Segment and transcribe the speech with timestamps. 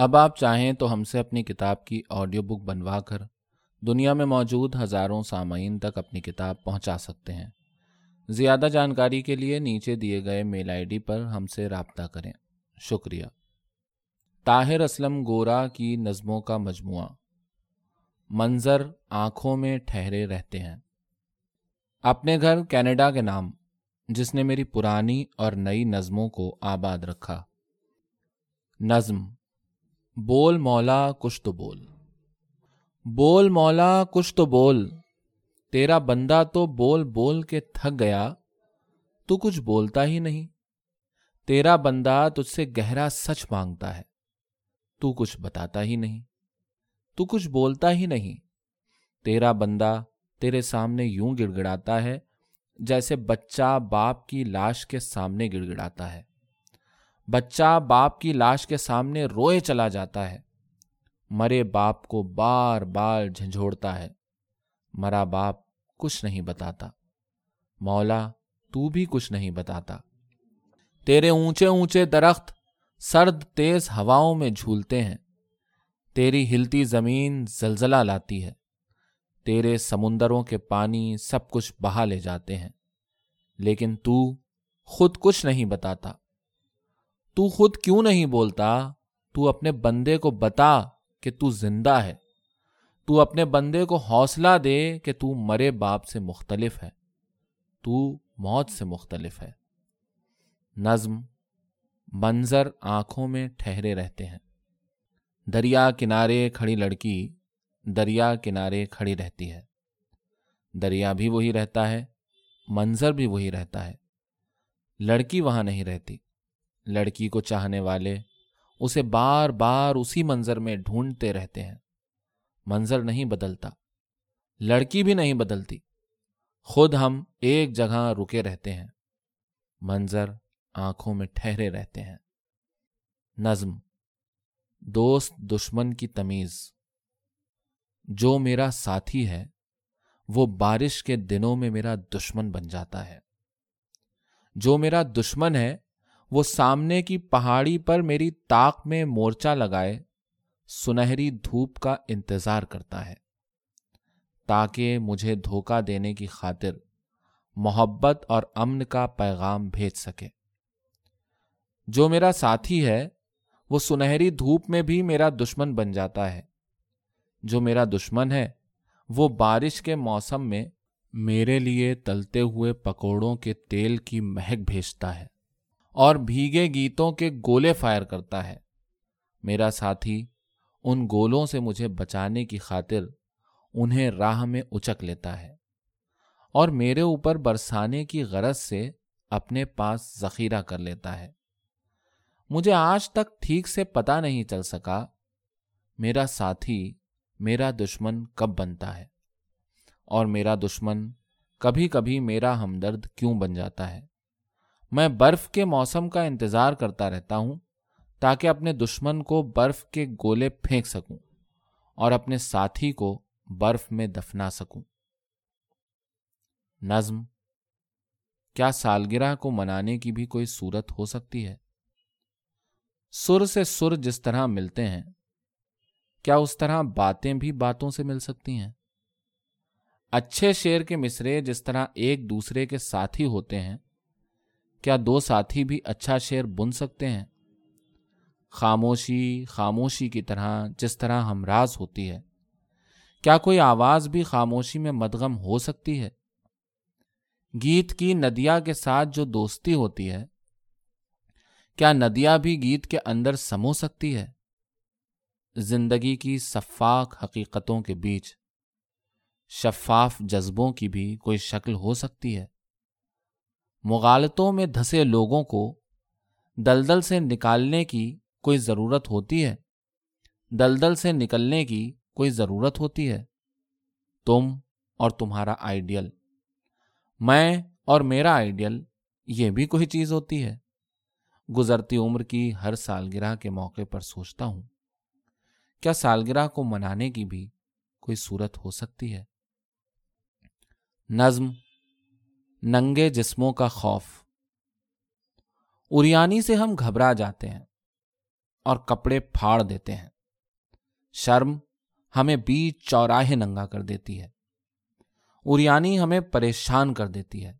[0.00, 3.18] اب آپ چاہیں تو ہم سے اپنی کتاب کی آڈیو بک بنوا کر
[3.80, 7.46] دنیا میں موجود ہزاروں سامعین تک اپنی کتاب پہنچا سکتے ہیں۔
[8.28, 12.32] زیادہ جانکاری کے لیے نیچے دیے گئے میل آئی ڈی پر ہم سے رابطہ کریں۔
[12.80, 13.24] شکریہ۔
[14.44, 17.08] طاہر اسلم گورا کی نظموں کا مجموعہ۔
[18.30, 20.76] منظر آنکھوں میں ٹھہرے رہتے ہیں۔
[22.02, 23.50] اپنے گھر کینیڈا کے نام،
[24.08, 27.42] جس نے میری پرانی اور نئی نظموں کو آباد رکھا۔
[28.80, 29.37] نظم۔
[30.26, 31.86] بول مولا کچھ تو بول۔
[33.04, 34.90] بول مولا کچھ تو بول۔
[35.72, 38.34] تیرا بندہ تو بول بول کے تھک گیا،
[39.26, 40.46] تو کچھ بولتا ہی نہیں۔
[41.46, 44.02] تیرا بندہ تجھ سے گہرا سچ مانگتا ہے،
[45.00, 46.22] تو کچھ بتاتا ہی نہیں۔
[47.16, 48.34] تو کچھ بولتا ہی نہیں۔
[49.24, 50.02] تیرا بندہ
[50.40, 52.18] تیرے سامنے یوں گڑ گڑاتا ہے
[52.76, 56.27] جیسے بچہ باپ کی لاش کے سامنے گڑ گڑاتا ہے۔
[57.30, 60.38] بچہ باپ کی لاش کے سامنے روئے چلا جاتا ہے۔
[61.30, 64.08] مرے باپ کو بار بار جھنجھوڑتا ہے۔
[64.94, 65.56] مرا باپ
[65.96, 66.88] کچھ نہیں بتاتا۔
[67.80, 68.30] مولا،
[68.72, 69.96] تو بھی کچھ نہیں بتاتا۔
[71.06, 72.52] تیرے اونچے اونچے درخت
[72.98, 75.16] سرد تیز ہواؤں میں جھولتے ہیں۔
[76.14, 78.52] تیری ہلتی زمین زلزلہ لاتی ہے۔
[79.44, 82.68] تیرے سمندروں کے پانی سب کچھ بہا لے جاتے ہیں۔
[83.58, 84.36] لیکن تو
[84.84, 86.12] خود کچھ نہیں بتاتا۔
[87.38, 88.92] تو خود کیوں نہیں بولتا؟
[89.32, 90.82] تو اپنے بندے کو بتا
[91.20, 92.14] کہ تو زندہ ہے۔
[93.06, 96.88] تو اپنے بندے کو حوصلہ دے کہ تو مرے باپ سے مختلف ہے۔
[97.82, 99.52] تو موت سے مختلف ہے۔
[100.76, 101.20] نظم،
[102.12, 104.38] منظر آنکھوں میں ٹھہرے رہتے ہیں۔
[105.46, 107.34] دریا کنارے کھڑی لڑکی،
[107.82, 109.62] دریا کنارے کھڑی رہتی ہے۔
[110.72, 112.04] دریا بھی وہی رہتا ہے،
[112.68, 113.94] منظر بھی وہی رہتا ہے۔
[115.00, 116.16] لڑکی وہاں نہیں رہتی۔
[116.88, 118.16] لڑکی کو چاہنے والے
[118.80, 121.74] اسے بار بار اسی منظر میں ڈھونڈتے رہتے ہیں۔
[122.66, 123.68] منظر نہیں بدلتا۔
[124.60, 125.78] لڑکی بھی نہیں بدلتی۔
[126.62, 128.86] خود ہم ایک جگہ رکے رہتے ہیں۔
[129.80, 130.30] منظر
[130.74, 132.16] آنکھوں میں ٹھہرے رہتے ہیں۔
[133.38, 133.78] نظم
[134.80, 136.72] دوست دشمن کی تمیز۔
[138.04, 139.46] جو میرا ساتھی ہے،
[140.28, 143.18] وہ بارش کے دنوں میں میرا دشمن بن جاتا ہے۔
[144.54, 145.76] جو میرا دشمن ہے
[146.30, 150.02] وہ سامنے کی پہاڑی پر میری تاک میں مورچہ لگائے،
[150.68, 153.14] سنہری دھوپ کا انتظار کرتا ہے۔
[154.46, 156.70] تاکہ مجھے دھوکہ دینے کی خاطر
[157.56, 160.28] محبت اور امن کا پیغام بھیج سکے۔
[161.86, 163.08] جو میرا ساتھی ہے،
[163.70, 166.42] وہ سنہری دھوپ میں بھی میرا دشمن بن جاتا ہے۔
[167.42, 168.50] جو میرا دشمن ہے،
[169.08, 170.66] وہ بارش کے موسم میں
[171.12, 175.37] میرے لیے تلتے ہوئے پکوڑوں کے تیل کی مہک بھیجتا ہے۔
[175.98, 178.56] اور بھیگے گیتوں کے گولے فائر کرتا ہے۔
[179.42, 180.26] میرا ساتھی،
[180.84, 183.06] ان گولوں سے مجھے بچانے کی خاطر
[183.74, 185.56] انہیں راہ میں اچک لیتا ہے
[186.52, 188.90] اور میرے اوپر برسانے کی غرض سے
[189.30, 191.32] اپنے پاس ذخیرہ کر لیتا ہے۔
[192.50, 195.06] مجھے آج تک ٹھیک سے پتا نہیں چل سکا
[195.98, 196.94] میرا ساتھی
[197.38, 199.06] میرا دشمن کب بنتا ہے
[200.04, 201.12] اور میرا دشمن
[201.58, 204.07] کبھی کبھی میرا ہمدرد کیوں بن جاتا ہے۔
[204.92, 207.56] میں برف کے موسم کا انتظار کرتا رہتا ہوں
[208.18, 211.18] تاکہ اپنے دشمن کو برف کے گولے پھینک سکوں
[211.94, 214.82] اور اپنے ساتھی کو برف میں دفنا سکوں۔
[216.82, 217.22] نظم،
[218.56, 221.56] کیا سالگرہ کو منانے کی بھی کوئی صورت ہو سکتی ہے؟
[223.12, 225.02] سر سے سر جس طرح ملتے ہیں،
[226.22, 228.70] کیا اس طرح باتیں بھی باتوں سے مل سکتی ہیں؟
[230.12, 233.76] اچھے شیر کے مصرے جس طرح ایک دوسرے کے ساتھی ہوتے ہیں
[234.82, 237.24] کیا دو ساتھی بھی اچھا شیر بن سکتے ہیں؟
[238.50, 242.20] خاموشی خاموشی کی طرح جس طرح ہمراز ہوتی ہے۔
[243.22, 246.08] کیا کوئی آواز بھی خاموشی میں مدغم ہو سکتی ہے؟
[247.62, 250.24] گیت کی ندیا کے ساتھ جو دوستی ہوتی ہے،
[251.76, 254.26] کیا ندیا بھی گیت کے اندر سمو سکتی ہے؟
[255.56, 258.34] زندگی کی شفاق حقیقتوں کے بیچ،
[259.48, 262.46] شفاف جذبوں کی بھی کوئی شکل ہو سکتی ہے۔
[263.90, 265.78] مغالطوں میں دھسے لوگوں کو
[266.56, 269.56] دلدل سے نکالنے کی کوئی ضرورت ہوتی ہے؟
[270.50, 273.24] دلدل سے نکلنے کی کوئی ضرورت ہوتی ہے؟
[274.26, 274.58] تم
[274.96, 276.10] اور تمہارا آئیڈیل۔
[277.20, 278.84] میں اور میرا آئیڈیل،
[279.26, 280.58] یہ بھی کوئی چیز ہوتی ہے۔
[281.56, 284.62] گزرتی عمر کی ہر سالگرہ کے موقع پر سوچتا ہوں،
[285.80, 287.48] کیا سالگرہ کو منانے کی بھی
[288.00, 289.24] کوئی صورت ہو سکتی ہے؟
[291.10, 291.50] نظم
[292.62, 294.04] ننگے جسموں کا خوف۔
[295.90, 297.60] اریانی سے ہم گھبرا جاتے ہیں
[298.64, 300.08] اور کپڑے پھاڑ دیتے ہیں۔
[301.12, 301.58] شرم
[302.16, 304.28] ہمیں بیچ چوراہے ننگا کر دیتی ہے۔
[305.44, 307.52] اریانی ہمیں پریشان کر دیتی ہے۔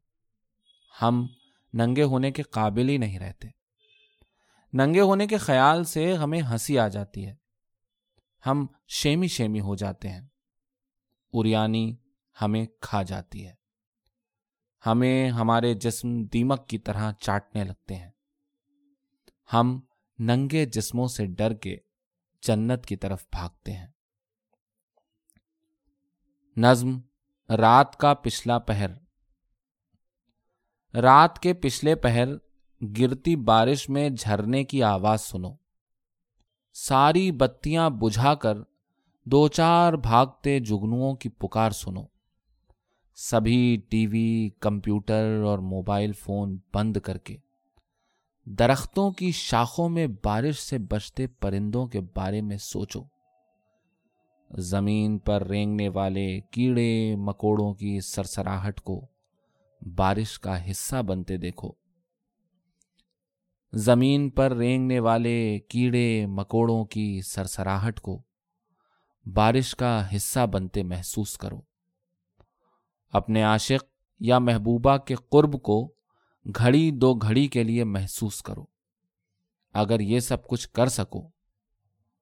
[1.02, 1.26] ہم
[1.74, 3.48] ننگے ہونے کے قابل ہی نہیں رہتے۔
[4.72, 7.34] ننگے ہونے کے خیال سے ہمیں ہنسی آ جاتی ہے۔
[8.46, 10.22] ہم شیمی شیمی ہو جاتے ہیں۔
[11.32, 11.96] اریانی
[12.42, 13.57] ہمیں کھا جاتی ہے۔
[14.90, 18.10] ہمیں ہمارے جسم دیمک کی طرح چاٹنے لگتے ہیں۔
[19.52, 19.80] ہم
[20.18, 21.76] ننگے جسموں سے ڈر کے
[22.42, 23.86] جنت کی طرف بھاگتے ہیں۔
[26.56, 26.98] نظم،
[27.48, 28.90] رات کا پچھلا پہر۔
[30.94, 32.28] رات کے پچھلے پہر
[32.98, 35.52] گرتی بارش میں جھرنے کی آواز سنو۔
[36.72, 38.58] ساری بتیاں بجھا کر
[39.24, 42.17] دو چار بھاگتے جگنوؤں کی پکار سنو۔
[43.20, 47.36] سبھی ٹی وی، کمپیوٹر اور موبائل فون بند کر کے،
[48.44, 53.02] درختوں کی شاخوں میں بارش سے بچتے پرندوں کے بارے میں سوچو۔
[54.58, 59.06] زمین پر رینگنے والے کیڑے، مکوڑوں کی سرسراہٹ کو
[59.96, 61.70] بارش کا حصہ بنتے دیکھو۔
[63.72, 68.22] زمین پر رینگنے والے کیڑے، مکوڑوں کی سرسراہٹ کو
[69.26, 71.67] بارش کا حصہ بنتے محسوس کرو۔
[73.08, 73.84] اپنے عاشق
[74.20, 75.94] یا محبوبہ کے قرب کو
[76.56, 78.64] گھڑی دو گھڑی کے لیے محسوس کرو۔
[79.72, 81.30] اگر یہ سب کچھ کر سکو،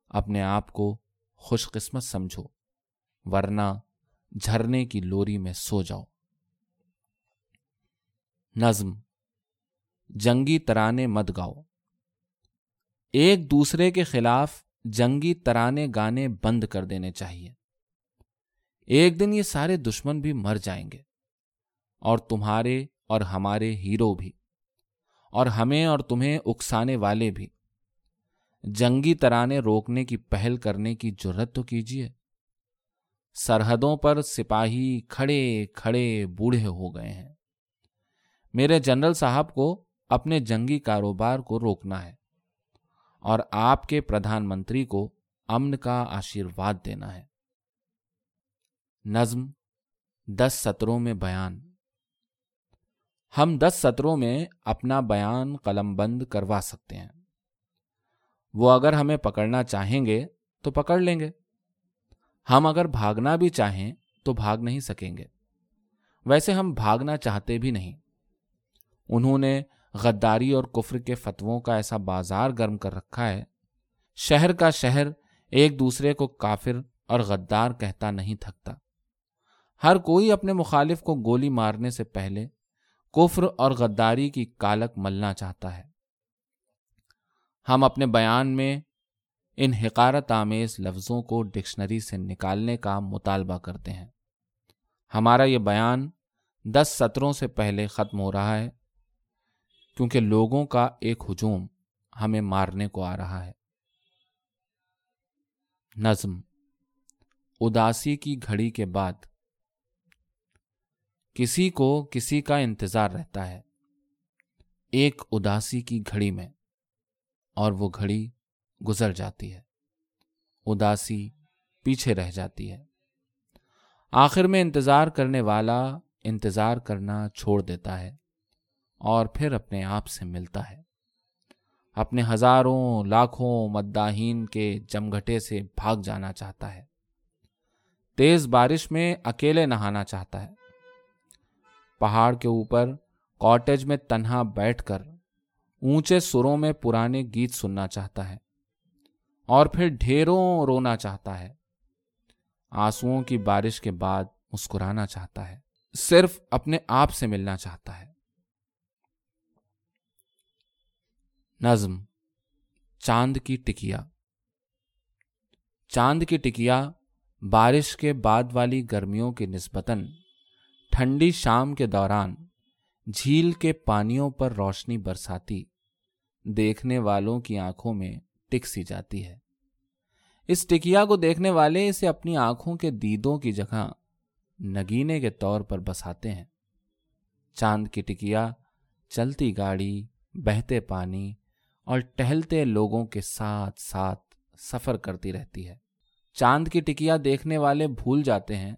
[0.08, 0.98] اپنے آپ کو
[1.36, 2.44] خوش قسمت سمجھو،
[3.24, 3.78] ورنہ
[4.40, 6.04] جھرنے کی لوری میں سو جاؤ۔
[8.56, 8.94] نظم
[10.08, 11.54] جنگی ترانے مت گاؤ۔
[13.12, 17.52] ایک دوسرے کے خلاف جنگی ترانے گانے بند کر دینے چاہیے۔
[18.88, 20.98] ایک دن یہ سارے دشمن بھی مر جائیں گے،
[22.02, 24.30] اور تمہارے اور ہمارے ہیرو بھی،
[25.32, 27.46] اور ہمیں اور تمہیں اکسانے والے بھی۔
[28.64, 32.08] جنگی ترانے روکنے کی پہل کرنے کی ضرورت تو کیجیے۔
[33.36, 37.28] سرحدوں پر سپاہی کھڑے کھڑے بوڑھے ہو گئے ہیں۔
[38.54, 42.14] میرے جنرل صاحب کو اپنے جنگی کاروبار کو روکنا ہے،
[43.24, 45.08] اور آپ کے پردھان منتری کو
[45.48, 47.24] امن کا آشیرواد دینا ہے۔
[49.08, 49.46] نظم
[50.26, 51.70] دس سطروں میں بیان۔
[53.38, 57.08] ہم دس سطروں میں اپنا بیان قلم بند کروا سکتے ہیں۔
[58.54, 60.26] وہ اگر ہمیں پکڑنا چاہیں گے
[60.62, 61.30] تو پکڑ لیں گے۔
[62.50, 63.92] ہم اگر بھاگنا بھی چاہیں
[64.24, 65.24] تو بھاگ نہیں سکیں گے۔
[66.26, 67.96] ویسے ہم بھاگنا چاہتے بھی نہیں۔
[69.08, 69.62] انہوں نے
[69.94, 73.44] غداری اور کفر کے فتووں کا ایسا بازار گرم کر رکھا ہے۔
[74.16, 75.06] شہر کا شہر
[75.50, 78.72] ایک دوسرے کو کافر اور غدار کہتا نہیں تھکتا۔
[79.82, 82.48] ہر کوئی اپنے مخالف کو گولی مارنے سے پہلے
[83.12, 85.82] کفر اور غداری کی کالک ملنا چاہتا ہے۔
[87.68, 88.80] ہم اپنے بیان میں
[89.56, 94.06] ان حقارت آمیز لفظوں کو ڈکشنری سے نکالنے کا مطالبہ کرتے ہیں۔
[95.14, 96.10] ہمارا یہ بیان
[96.64, 98.68] دس سطروں سے پہلے ختم ہو رہا ہے،
[99.96, 101.66] کیونکہ لوگوں کا ایک ہجوم
[102.20, 103.52] ہمیں مارنے کو آ رہا ہے۔
[105.96, 106.40] نظم
[107.60, 109.12] اداسی کی گھڑی کے بعد
[111.36, 113.60] کسی کو کسی کا انتظار رہتا ہے۔
[114.92, 116.48] ایک اداسی کی گھڑی میں
[117.54, 118.30] اور وہ گھڑی
[118.88, 119.60] گزر جاتی ہے۔
[120.66, 121.30] اداسی
[121.84, 122.84] پیچھے رہ جاتی ہے۔
[124.12, 128.16] آخر میں انتظار کرنے والا انتظار کرنا چھوڑ دیتا ہے
[128.98, 130.82] اور پھر اپنے آپ سے ملتا ہے۔
[131.94, 136.84] اپنے ہزاروں، لاکھوں مداحین کے جمگھٹے سے بھاگ جانا چاہتا ہے۔
[138.16, 140.55] تیز بارش میں اکیلے نہانا چاہتا ہے۔
[141.98, 142.92] پہاڑ کے اوپر
[143.40, 145.02] کاٹیج میں تنہا بیٹھ کر
[145.82, 148.36] اونچے سروں میں پرانے گیت سننا چاہتا ہے
[149.46, 151.54] اور پھر ڈھیروں رونا چاہتا ہے۔
[152.70, 155.60] آنسوؤں کی بارش کے بعد مسکرانا چاہتا ہے۔
[155.98, 158.12] صرف اپنے آپ سے ملنا چاہتا ہے۔
[161.60, 162.04] نظم
[162.98, 164.04] چاند کی ٹکیا۔
[165.88, 166.90] چاند کی ٹکیا
[167.50, 170.06] بارش کے بعد والی گرمیوں کی نسبتاً
[170.96, 172.34] ٹھنڈی شام کے دوران
[173.14, 175.64] جھیل کے پانیوں پر روشنی برساتی،
[176.44, 178.14] دیکھنے والوں کی آنکھوں میں
[178.50, 179.38] ٹک سی جاتی ہے۔
[180.48, 183.92] اس ٹکیا کو دیکھنے والے اسے اپنی آنکھوں کے دیدوں کی جگہ
[184.60, 186.44] نگینے کے طور پر بساتے ہیں۔
[187.54, 188.50] چاند کی ٹکیا،
[189.08, 191.34] چلتی گاڑی، بہتے پانی
[191.84, 195.76] اور ٹہلتے لوگوں کے ساتھ ساتھ سفر کرتی رہتی ہے۔
[196.32, 198.72] چاند کی ٹکیا دیکھنے والے بھول جاتے ہیں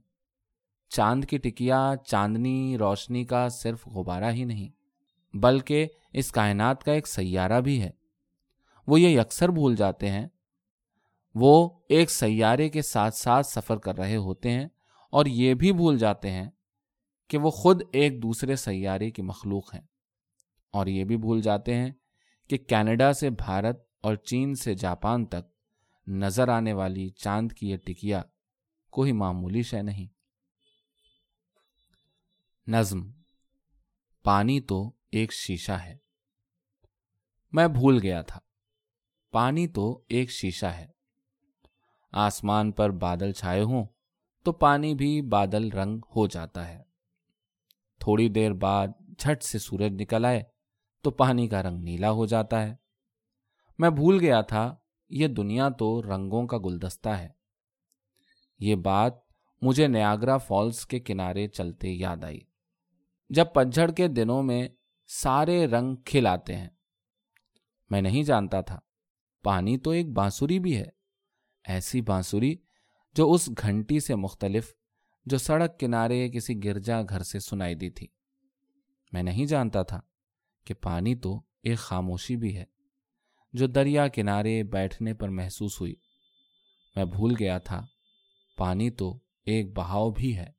[0.89, 4.69] چاند کی ٹکیا چاندنی روشنی کا صرف غبارہ ہی نہیں،
[5.37, 7.91] بلکہ اس کائنات کا ایک سیارہ بھی ہے۔
[8.87, 10.27] وہ یہ اکثر بھول جاتے ہیں۔
[11.35, 14.69] وہ ایک سیارے کے ساتھ ساتھ سفر کر رہے ہوتے ہیں
[15.11, 16.51] اور یہ بھی بھول جاتے ہیں
[17.29, 19.83] کہ وہ خود ایک دوسرے سیارے کی مخلوق ہیں۔
[20.73, 21.91] اور یہ بھی بھول جاتے ہیں
[22.49, 25.59] کہ کینیڈا سے بھارت اور چین سے جاپان تک
[26.07, 28.23] نظر آنے والی چاند کی یہ ٹکیا
[28.91, 30.18] کوئی معمولی شے نہیں۔
[32.69, 33.11] نظم۔
[34.25, 35.97] پانی تو ایک شیشہ ہے۔
[37.53, 38.41] میں بھول گیا تھا۔
[39.33, 40.87] پانی تو ایک شیشہ ہے۔
[42.13, 43.85] آسمان پر بادل چھائے ہوں
[44.45, 46.83] تو پانی بھی بادل رنگ ہو جاتا ہے۔
[47.99, 50.43] تھوڑی دیر بعد جھٹ سے سورج نکل آئے
[51.03, 52.75] تو پانی کا رنگ نیلا ہو جاتا ہے۔
[53.79, 54.77] میں بھول گیا تھا،
[55.09, 57.29] یہ دنیا تو رنگوں کا گلدستہ ہے۔
[58.59, 59.13] یہ بات
[59.63, 62.48] مجھے نیاگرا فالس کے کنارے چلتے یاد آئی۔
[63.29, 64.69] جب پتجھڑ کے دنوں میں
[65.07, 66.69] سارے رنگ کھل آتے ہیں۔
[67.91, 68.79] میں نہیں جانتا تھا۔
[69.43, 70.85] پانی تو ایک بانسری بھی ہے۔
[71.65, 72.57] ایسی بانسری
[73.15, 74.75] جو اس گھنٹی سے مختلف،
[75.27, 78.07] جو سڑک کنارے کسی گرجا گھر سے سنائی دی تھی۔
[79.13, 80.01] میں نہیں جانتا تھا
[80.65, 82.65] کہ پانی تو ایک خاموشی بھی ہے،
[83.53, 85.95] جو دریا کنارے بیٹھنے پر محسوس ہوئی۔
[86.97, 87.87] میں بھول گیا تھا،
[88.57, 90.51] پانی تو ایک بہاؤ بھی ہے،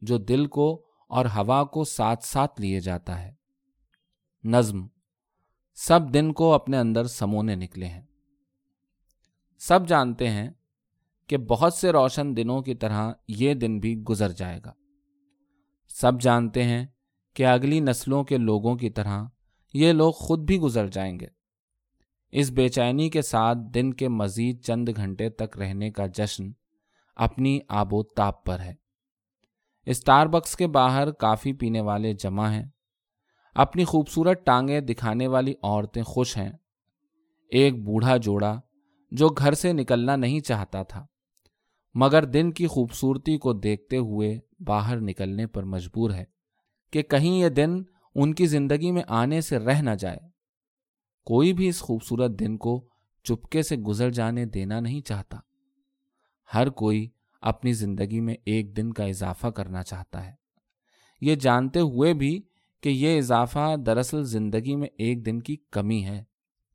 [0.00, 3.32] جو دل کو اور ہوا کو ساتھ ساتھ لیے جاتا ہے۔
[4.44, 4.86] نظم
[5.74, 8.02] سب دن کو اپنے اندر سمونے نکلے ہیں۔
[9.58, 10.50] سب جانتے ہیں
[11.26, 14.72] کہ بہت سے روشن دنوں کی طرح یہ دن بھی گزر جائے گا۔
[15.88, 16.86] سب جانتے ہیں
[17.34, 19.24] کہ اگلی نسلوں کے لوگوں کی طرح
[19.74, 21.26] یہ لوگ خود بھی گزر جائیں گے۔
[22.32, 26.50] اس بے چینی کے ساتھ دن کے مزید چند گھنٹے تک رہنے کا جشن
[27.16, 28.87] اپنی آب و تاب پر ہے۔
[29.88, 32.64] اسٹار بکس کے باہر کافی پینے والے جمع ہیں۔
[33.54, 36.52] اپنی خوبصورت ٹانگیں دکھانے والی عورتیں خوش ہیں۔
[37.50, 38.60] ایک بوڑھا جوڑا
[39.10, 41.06] جو گھر سے نکلنا نہیں چاہتا تھا،
[41.94, 46.24] مگر دن کی خوبصورتی کو دیکھتے ہوئے باہر نکلنے پر مجبور ہے
[46.90, 47.82] کہ کہیں یہ دن
[48.14, 50.18] ان کی زندگی میں آنے سے رہ نہ جائے۔
[51.24, 52.88] کوئی بھی اس خوبصورت دن کو
[53.24, 55.36] چپکے سے گزر جانے دینا نہیں چاہتا۔
[56.54, 57.08] ہر کوئی
[57.40, 60.32] اپنی زندگی میں ایک دن کا اضافہ کرنا چاہتا ہے۔
[61.20, 62.42] یہ جانتے ہوئے بھی
[62.80, 66.24] کہ یہ اضافہ دراصل زندگی میں ایک دن کی کمی ہے۔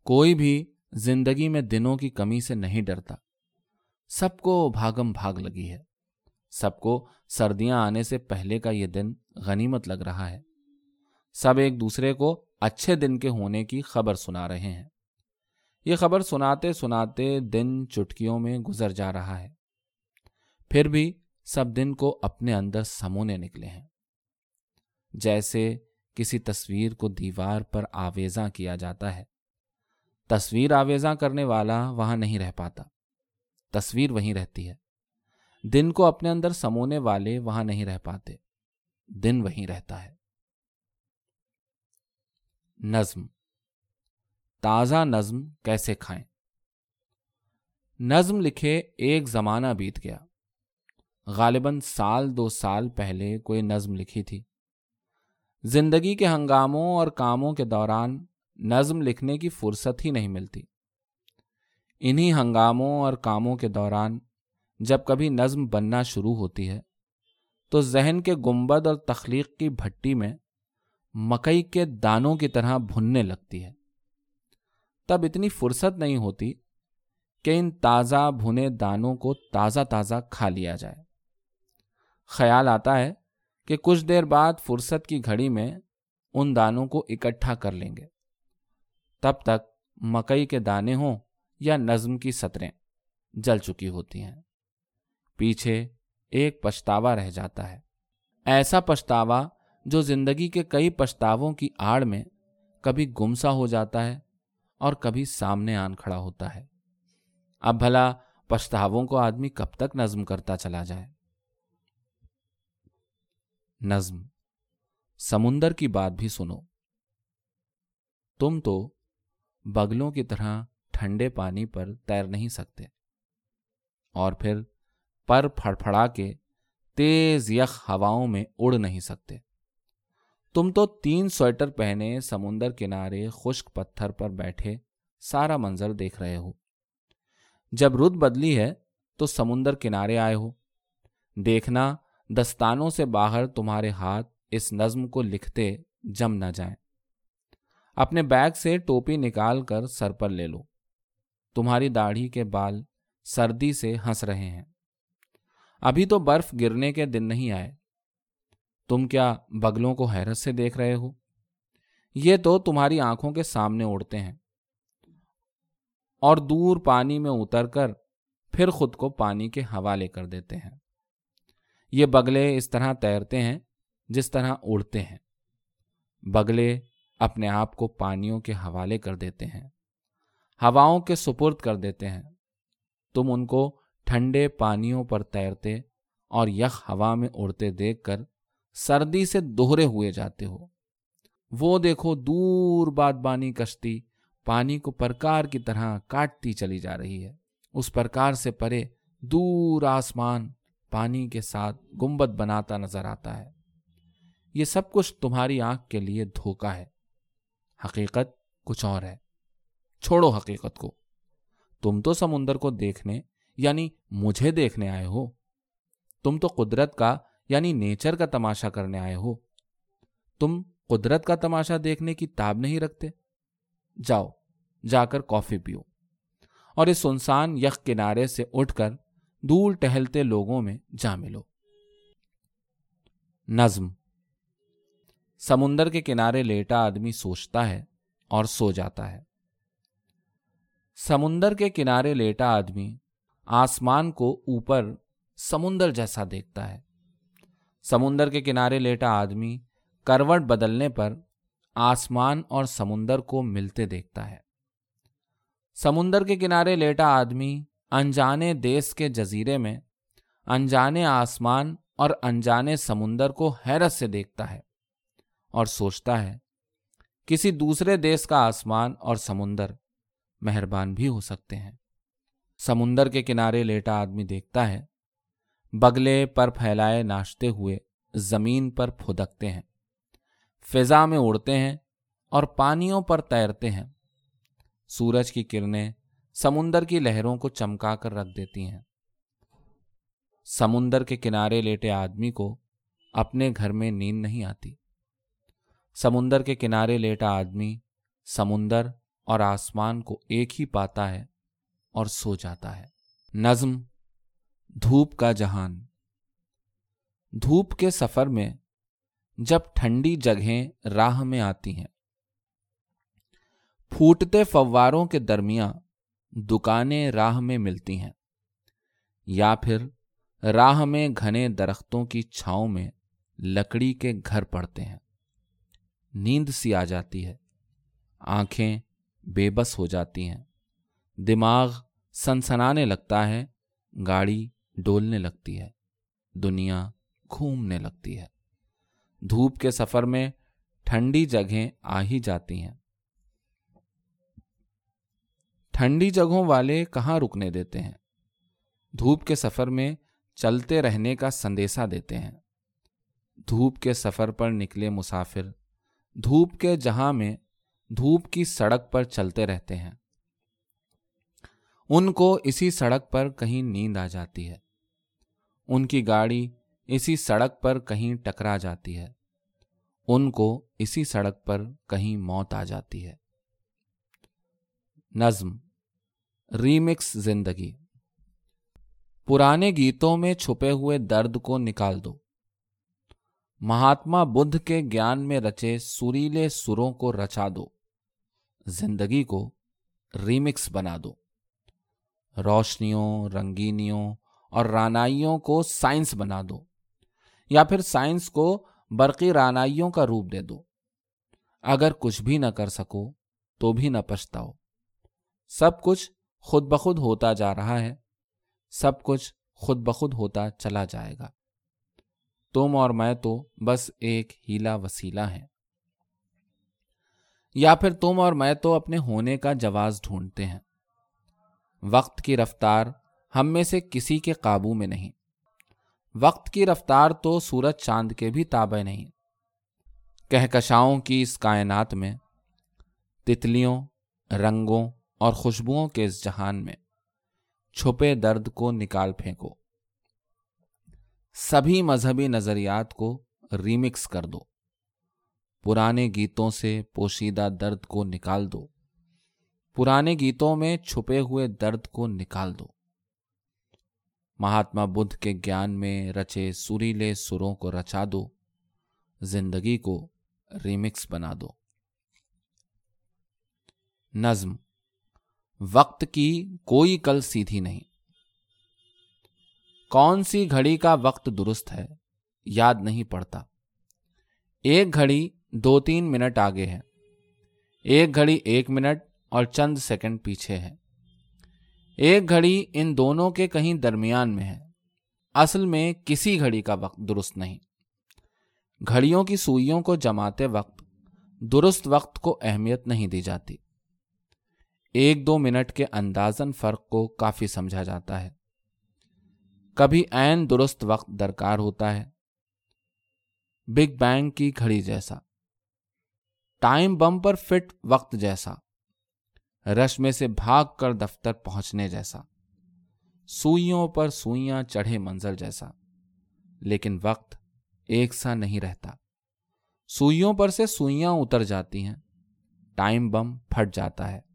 [0.03, 3.15] کوئی بھی زندگی میں دنوں کی کمی سے نہیں ڈرتا۔
[4.09, 5.83] سب کو بھاگم بھاگ لگی ہے۔
[6.51, 10.41] سب کو سردیاں آنے سے پہلے کا یہ دن غنیمت لگ رہا ہے۔
[11.33, 14.83] سب ایک دوسرے کو اچھے دن کے ہونے کی خبر سنا رہے ہیں۔
[15.85, 19.62] یہ خبر سناتے سناتے دن چٹکیوں میں گزر جا رہا ہے۔
[20.73, 23.87] پھر بھی سب دن کو اپنے اندر سمونے نکلے ہیں۔
[25.13, 25.77] جیسے
[26.15, 29.23] کسی تصویر کو دیوار پر آویزاں کیا جاتا ہے۔
[30.29, 32.83] تصویر آویزاں کرنے والا وہاں نہیں رہ پاتا۔
[33.71, 34.75] تصویر وہیں رہتی ہے۔
[35.63, 38.35] دن کو اپنے اندر سمونے والے وہاں نہیں رہ پاتے۔
[39.07, 40.15] دن وہیں رہتا ہے۔
[42.77, 43.27] نظم
[44.61, 46.23] تازہ نظم کیسے کھائیں؟
[47.99, 50.17] نظم لکھے ایک زمانہ بیت گیا۔
[51.27, 54.43] غالباً سال دو سال پہلے کوئی نظم لکھی تھی۔
[55.63, 58.25] زندگی کے ہنگاموں اور کاموں کے دوران
[58.55, 60.61] نظم لکھنے کی فرصت ہی نہیں ملتی۔
[61.99, 64.19] انہی ہنگاموں اور کاموں کے دوران
[64.79, 66.81] جب کبھی نظم بننا شروع ہوتی ہے،
[67.69, 70.33] تو ذہن کے گنبد اور تخلیق کی بھٹی میں
[71.13, 73.71] مکئی کے دانوں کی طرح بھننے لگتی ہے۔
[75.07, 76.53] تب اتنی فرصت نہیں ہوتی
[77.43, 81.12] کہ ان تازہ بھنے دانوں کو تازہ تازہ کھا لیا جائے۔
[82.27, 83.13] خیال آتا ہے
[83.67, 85.79] کہ کچھ دیر بعد فرصت کی گھڑی میں
[86.33, 88.05] ان دانوں کو اکٹھا کر لیں گے۔
[89.21, 89.69] تب تک
[90.01, 91.17] مکئی کے دانے ہوں
[91.59, 92.71] یا نظم کی سطریں
[93.33, 94.41] جل چکی ہوتی ہیں۔
[95.37, 95.87] پیچھے
[96.31, 97.79] ایک پچھتاوا رہ جاتا ہے۔
[98.45, 99.47] ایسا پچھتاوا
[99.85, 102.23] جو زندگی کے کئی پچھتاووں کی آڑ میں
[102.81, 104.19] کبھی گمسا ہو جاتا ہے
[104.77, 106.65] اور کبھی سامنے آن کھڑا ہوتا ہے۔
[107.59, 108.13] اب بھلا
[108.47, 111.12] پچھتاووں کو آدمی کب تک نظم کرتا چلا جائے؟
[113.83, 114.23] نظم۔
[115.17, 116.61] سمندر کی بات بھی سنو۔
[118.39, 118.89] تم تو
[119.65, 122.83] بگلوں کی طرح ٹھنڈے پانی پر تیر نہیں سکتے۔
[124.13, 124.61] اور پھر
[125.27, 126.33] پر پھڑ پھڑا کے
[126.95, 129.37] تیز یخ ہواؤں میں اڑ نہیں سکتے۔
[130.53, 134.75] تم تو تین سویٹر پہنے سمندر کنارے خشک پتھر پر بیٹھے
[135.19, 136.51] سارا منظر دیکھ رہے ہو۔
[137.71, 138.73] جب رت بدلی ہے
[139.15, 140.51] تو سمندر کنارے آئے ہو۔
[141.35, 141.95] دیکھنا
[142.29, 146.75] دستانوں سے باہر تمہارے ہاتھ اس نظم کو لکھتے جم نہ جائیں۔
[147.95, 150.63] اپنے بیگ سے ٹوپی نکال کر سر پر لے لو۔
[151.55, 152.83] تمہاری داڑھی کے بال
[153.23, 154.63] سردی سے ہنس رہے ہیں۔
[155.81, 157.75] ابھی تو برف گرنے کے دن نہیں آئے۔
[158.89, 161.11] تم کیا بگلوں کو حیرت سے دیکھ رہے ہو؟
[162.15, 164.33] یہ تو تمہاری آنکھوں کے سامنے اڑتے ہیں۔
[166.21, 167.91] اور دور پانی میں اتر کر
[168.51, 170.82] پھر خود کو پانی کے حوالے کر دیتے ہیں۔
[171.93, 173.59] یہ بگلے اس طرح تیرتے ہیں
[174.09, 175.17] جس طرح اڑتے ہیں۔
[176.21, 176.79] بگلے
[177.19, 179.69] اپنے آپ کو پانیوں کے حوالے کر دیتے ہیں،
[180.61, 182.21] ہواؤں کے سپرد کر دیتے ہیں۔
[183.13, 185.79] تم ان کو ٹھنڈے پانیوں پر تیرتے
[186.27, 188.21] اور یخ ہوا میں اڑتے دیکھ کر
[188.73, 190.57] سردی سے دوہرے ہوئے جاتے ہو۔
[191.51, 194.01] وہ دیکھو دور باد بانی کشتی
[194.45, 197.35] پانی کو پرکار کی طرح کاٹتی چلی جا رہی ہے۔
[197.73, 198.83] اس پرکار سے پرے
[199.21, 200.49] دور آسمان
[200.93, 203.51] پانی کے ساتھ گنبد بناتا نظر آتا ہے۔
[204.53, 206.85] یہ سب کچھ تمہاری آنکھ کے لیے دھوکا ہے۔
[207.85, 208.35] حقیقت
[208.65, 209.15] کچھ اور ہے۔
[210.01, 210.95] چھوڑو حقیقت کو۔
[211.81, 213.21] تم تو سمندر کو دیکھنے
[213.57, 215.27] یعنی مجھے دیکھنے آئے ہو۔
[216.23, 217.17] تم تو قدرت کا
[217.49, 219.35] یعنی نیچر کا تماشا کرنے آئے ہو۔
[220.39, 223.07] تم قدرت کا تماشا دیکھنے کی تاب نہیں رکھتے۔
[224.03, 224.29] جاؤ،
[224.89, 225.79] جا کر کافی پیو۔
[226.75, 228.89] اور اس سنسان یخ کنارے سے اٹھ کر
[229.43, 231.41] دور ٹہلتے لوگوں میں جا ملو
[233.47, 233.87] نظم۔
[235.37, 237.83] سمندر کے کنارے لیٹا آدمی سوچتا ہے
[238.27, 239.23] اور سو جاتا ہے۔
[240.95, 242.97] سمندر کے کنارے لیٹا آدمی
[243.45, 244.93] آسمان کو اوپر
[245.37, 246.81] سمندر جیسا دیکھتا ہے۔
[247.83, 249.59] سمندر کے کنارے لیٹا آدمی
[250.03, 251.13] کروٹ بدلنے پر
[251.75, 254.37] آسمان اور سمندر کو ملتے دیکھتا ہے۔
[255.75, 259.79] سمندر کے کنارے لیٹا آدمی انجانے دیس کے جزیرے میں
[260.47, 264.59] انجانے آسمان اور انجانے سمندر کو حیرت سے دیکھتا ہے
[265.53, 266.37] اور سوچتا ہے،
[267.27, 269.71] کسی دوسرے دیس کا آسمان اور سمندر
[270.41, 271.71] مہربان بھی ہو سکتے ہیں۔
[272.59, 274.85] سمندر کے کنارے لیٹا آدمی دیکھتا ہے،
[275.73, 277.77] بگلے پر پھیلائے ناشتے ہوئے
[278.13, 279.61] زمین پر پھدکتے ہیں،
[280.65, 281.75] فضا میں اڑتے ہیں
[282.31, 283.85] اور پانیوں پر تیرتے ہیں۔
[284.87, 285.91] سورج کی کرنیں
[286.33, 288.81] سمندر کی لہروں کو چمکا کر رکھ دیتی ہیں۔
[290.45, 292.57] سمندر کے کنارے لیٹے آدمی کو
[293.13, 294.75] اپنے گھر میں نیند نہیں آتی۔
[295.93, 297.79] سمندر کے کنارے لیٹا آدمی
[298.25, 298.87] سمندر
[299.23, 301.25] اور آسمان کو ایک ہی پاتا ہے
[301.91, 302.85] اور سو جاتا ہے۔
[303.33, 303.81] نظم،
[304.69, 305.85] دھوپ کا جہان۔
[307.31, 308.53] دھوپ کے سفر میں
[309.37, 311.87] جب ٹھنڈی جگہیں راہ میں آتی ہیں،
[313.89, 315.82] پھوٹتے فواروں کے درمیان
[316.35, 318.11] دکانیں راہ میں ملتی ہیں،
[319.27, 319.87] یا پھر
[320.43, 322.89] راہ میں گھنے درختوں کی چھاؤں میں
[323.39, 324.97] لکڑی کے گھر پڑتے ہیں۔
[326.13, 327.35] نیند سی آ جاتی ہے،
[328.19, 328.79] آنکھیں
[329.23, 330.43] بے بس ہو جاتی ہیں،
[331.17, 331.73] دماغ
[332.15, 333.45] سنسنانے لگتا ہے،
[333.93, 335.69] گاڑی ڈولنے لگتی ہے،
[336.35, 336.89] دنیا
[337.31, 338.25] گھومنے لگتی ہے۔
[339.21, 340.29] دھوپ کے سفر میں
[340.87, 342.73] ٹھنڈی جگہیں آ ہی جاتی ہیں۔
[345.73, 347.91] ٹھنڈی جگہوں والے کہاں رکنے دیتے ہیں؟
[348.99, 349.95] دھوپ کے سفر میں
[350.35, 352.31] چلتے رہنے کا سندیسا دیتے ہیں۔
[353.37, 355.51] دھوپ کے سفر پر نکلے مسافر،
[356.13, 357.37] دھوپ کے جہاں میں
[357.89, 359.91] دھوپ کی سڑک پر چلتے رہتے ہیں۔
[361.89, 364.57] ان کو اسی سڑک پر کہیں نیند آ جاتی ہے۔
[365.67, 366.49] ان کی گاڑی
[366.85, 369.07] اسی سڑک پر کہیں ٹکرا جاتی ہے۔
[370.07, 373.22] ان کو اسی سڑک پر کہیں موت آ جاتی ہے۔
[375.15, 375.57] نظم،
[376.61, 377.71] ریمکس زندگی۔
[379.25, 382.17] پرانے گیتوں میں چھپے ہوئے درد کو نکال دو۔
[383.59, 387.67] مہاتما بدھ کے گیان میں رچے سریلے سروں کو رچا دو۔
[388.65, 389.51] زندگی کو
[390.25, 391.15] ریمکس بنا دو۔
[392.37, 394.15] روشنیوں، رنگینیوں
[394.49, 396.65] اور رانائیوں کو سائنس بنا دو۔
[397.49, 400.63] یا پھر سائنس کو برقی رانائیوں کا روپ دے دو۔
[401.61, 403.11] اگر کچھ بھی نہ کر سکو
[403.59, 404.51] تو بھی نہ پچھتاؤ۔
[405.59, 407.95] سب کچھ خود بخود ہوتا جا رہا ہے،
[408.69, 411.29] سب کچھ خود بخود ہوتا چلا جائے گا۔
[412.53, 415.47] تم اور میں تو بس ایک ہیلا وسیلہ ہیں۔
[417.55, 420.59] یا پھر تم اور میں تو اپنے ہونے کا جواز ڈھونڈتے ہیں۔
[421.83, 422.85] وقت کی رفتار
[423.35, 425.11] ہم میں سے کسی کے قابو میں نہیں۔
[426.15, 429.05] وقت کی رفتار تو سورج چاند کے بھی تابع نہیں۔
[430.29, 432.15] کہکشاؤں کی اس کائنات میں
[433.23, 433.81] تتلیوں،
[434.31, 436.75] رنگوں اور خوشبوؤں کے اس جہان میں
[437.73, 439.55] چھپے درد کو نکال پھینکو۔
[441.33, 443.23] سبھی مذہبی نظریات کو
[443.63, 444.39] ریمکس کر دو۔
[445.63, 448.67] پرانے گیتوں سے پوشیدہ درد کو نکال دو۔
[449.75, 452.65] پرانے گیتوں میں چھپے ہوئے درد کو نکال دو۔
[454.39, 458.29] مہاتما بدھ کے گیان میں رچے سریلے سروں کو رچا دو۔
[459.21, 460.07] زندگی کو
[460.65, 461.47] ریمکس بنا دو۔
[464.13, 464.55] نظم
[465.59, 467.79] وقت کی کوئی کل سیدھی نہیں۔
[469.89, 471.85] کون سی گھڑی کا وقت درست ہے
[472.45, 473.39] یاد نہیں پڑتا۔
[474.63, 476.79] ایک گھڑی دو تین منٹ آگے ہے۔
[477.83, 480.75] ایک گھڑی ایک منٹ اور چند سیکنڈ پیچھے ہے۔
[481.97, 484.59] ایک گھڑی ان دونوں کے کہیں درمیان میں ہے۔
[485.33, 487.59] اصل میں کسی گھڑی کا وقت درست نہیں۔
[488.87, 490.83] گھڑیوں کی سوئیوں کو جماتے وقت
[491.39, 493.55] درست وقت کو اہمیت نہیں دی جاتی۔
[494.93, 498.29] ایک دو منٹ کے اندازن فرق کو کافی سمجھا جاتا ہے۔
[499.75, 502.09] کبھی عین درست وقت درکار ہوتا ہے۔
[503.67, 505.15] بگ بینگ کی گھڑی جیسا۔
[506.61, 508.53] ٹائم بم پر فٹ وقت جیسا۔
[509.65, 512.19] رش میں سے بھاگ کر دفتر پہنچنے جیسا۔
[513.27, 515.69] سوئیوں پر سوئیاں چڑھے منظر جیسا۔
[516.61, 517.35] لیکن وقت
[517.87, 518.89] ایک سا نہیں رہتا۔
[519.87, 521.95] سوئیوں پر سے سوئیاں اتر جاتی ہیں۔
[522.75, 524.32] ٹائم بم پھٹ جاتا ہے۔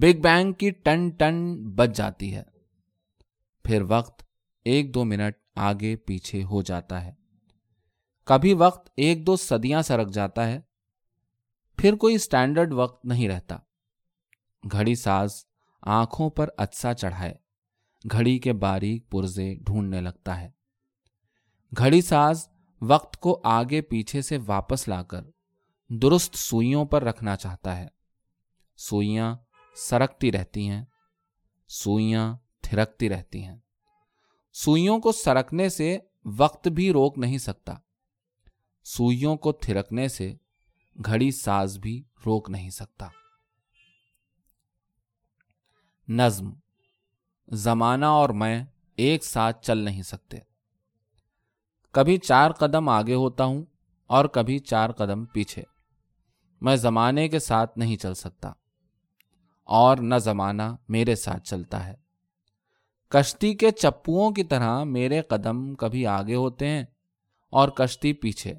[0.00, 2.42] بگ بینگ کی ٹن ٹن بچ جاتی ہے۔
[3.64, 4.22] پھر وقت
[4.64, 7.12] ایک دو منٹ آگے پیچھے ہو جاتا ہے۔
[8.24, 10.60] کبھی وقت ایک دو صدیاں سرک جاتا ہے۔
[11.76, 13.56] پھر کوئی اسٹینڈرڈ وقت نہیں رہتا۔
[14.72, 15.44] گھڑی ساز
[15.82, 17.34] آنکھوں پر اچسا چڑھائے۔
[18.12, 20.50] گھڑی کے باریک پرزے ڈھونڈنے لگتا ہے۔
[21.78, 22.48] گھڑی ساز
[22.82, 25.22] وقت کو آگے پیچھے سے واپس لا کر
[25.88, 27.86] درست سوئیوں پر رکھنا چاہتا ہے۔
[28.76, 29.36] سوئیاں
[29.74, 30.84] سرکتی رہتی ہیں،
[31.68, 33.56] سوئیاں تھرکتی رہتی ہیں۔
[34.52, 35.98] سوئیوں کو سرکنے سے
[36.36, 37.74] وقت بھی روک نہیں سکتا۔
[38.84, 40.36] سوئیوں کو تھرکنے سے
[41.06, 43.08] گھڑی ساز بھی روک نہیں سکتا۔
[46.08, 46.52] نظم،
[47.52, 48.64] زمانہ اور میں
[48.96, 50.38] ایک ساتھ چل نہیں سکتے۔
[51.90, 53.64] کبھی چار قدم آگے ہوتا ہوں
[54.06, 55.62] اور کبھی چار قدم پیچھے۔
[56.60, 58.52] میں زمانے کے ساتھ نہیں چل سکتا۔
[59.64, 61.94] اور نہ زمانہ میرے ساتھ چلتا ہے۔
[63.08, 66.84] کشتی کے چپوؤں کی طرح میرے قدم کبھی آگے ہوتے ہیں
[67.50, 68.54] اور کشتی پیچھے۔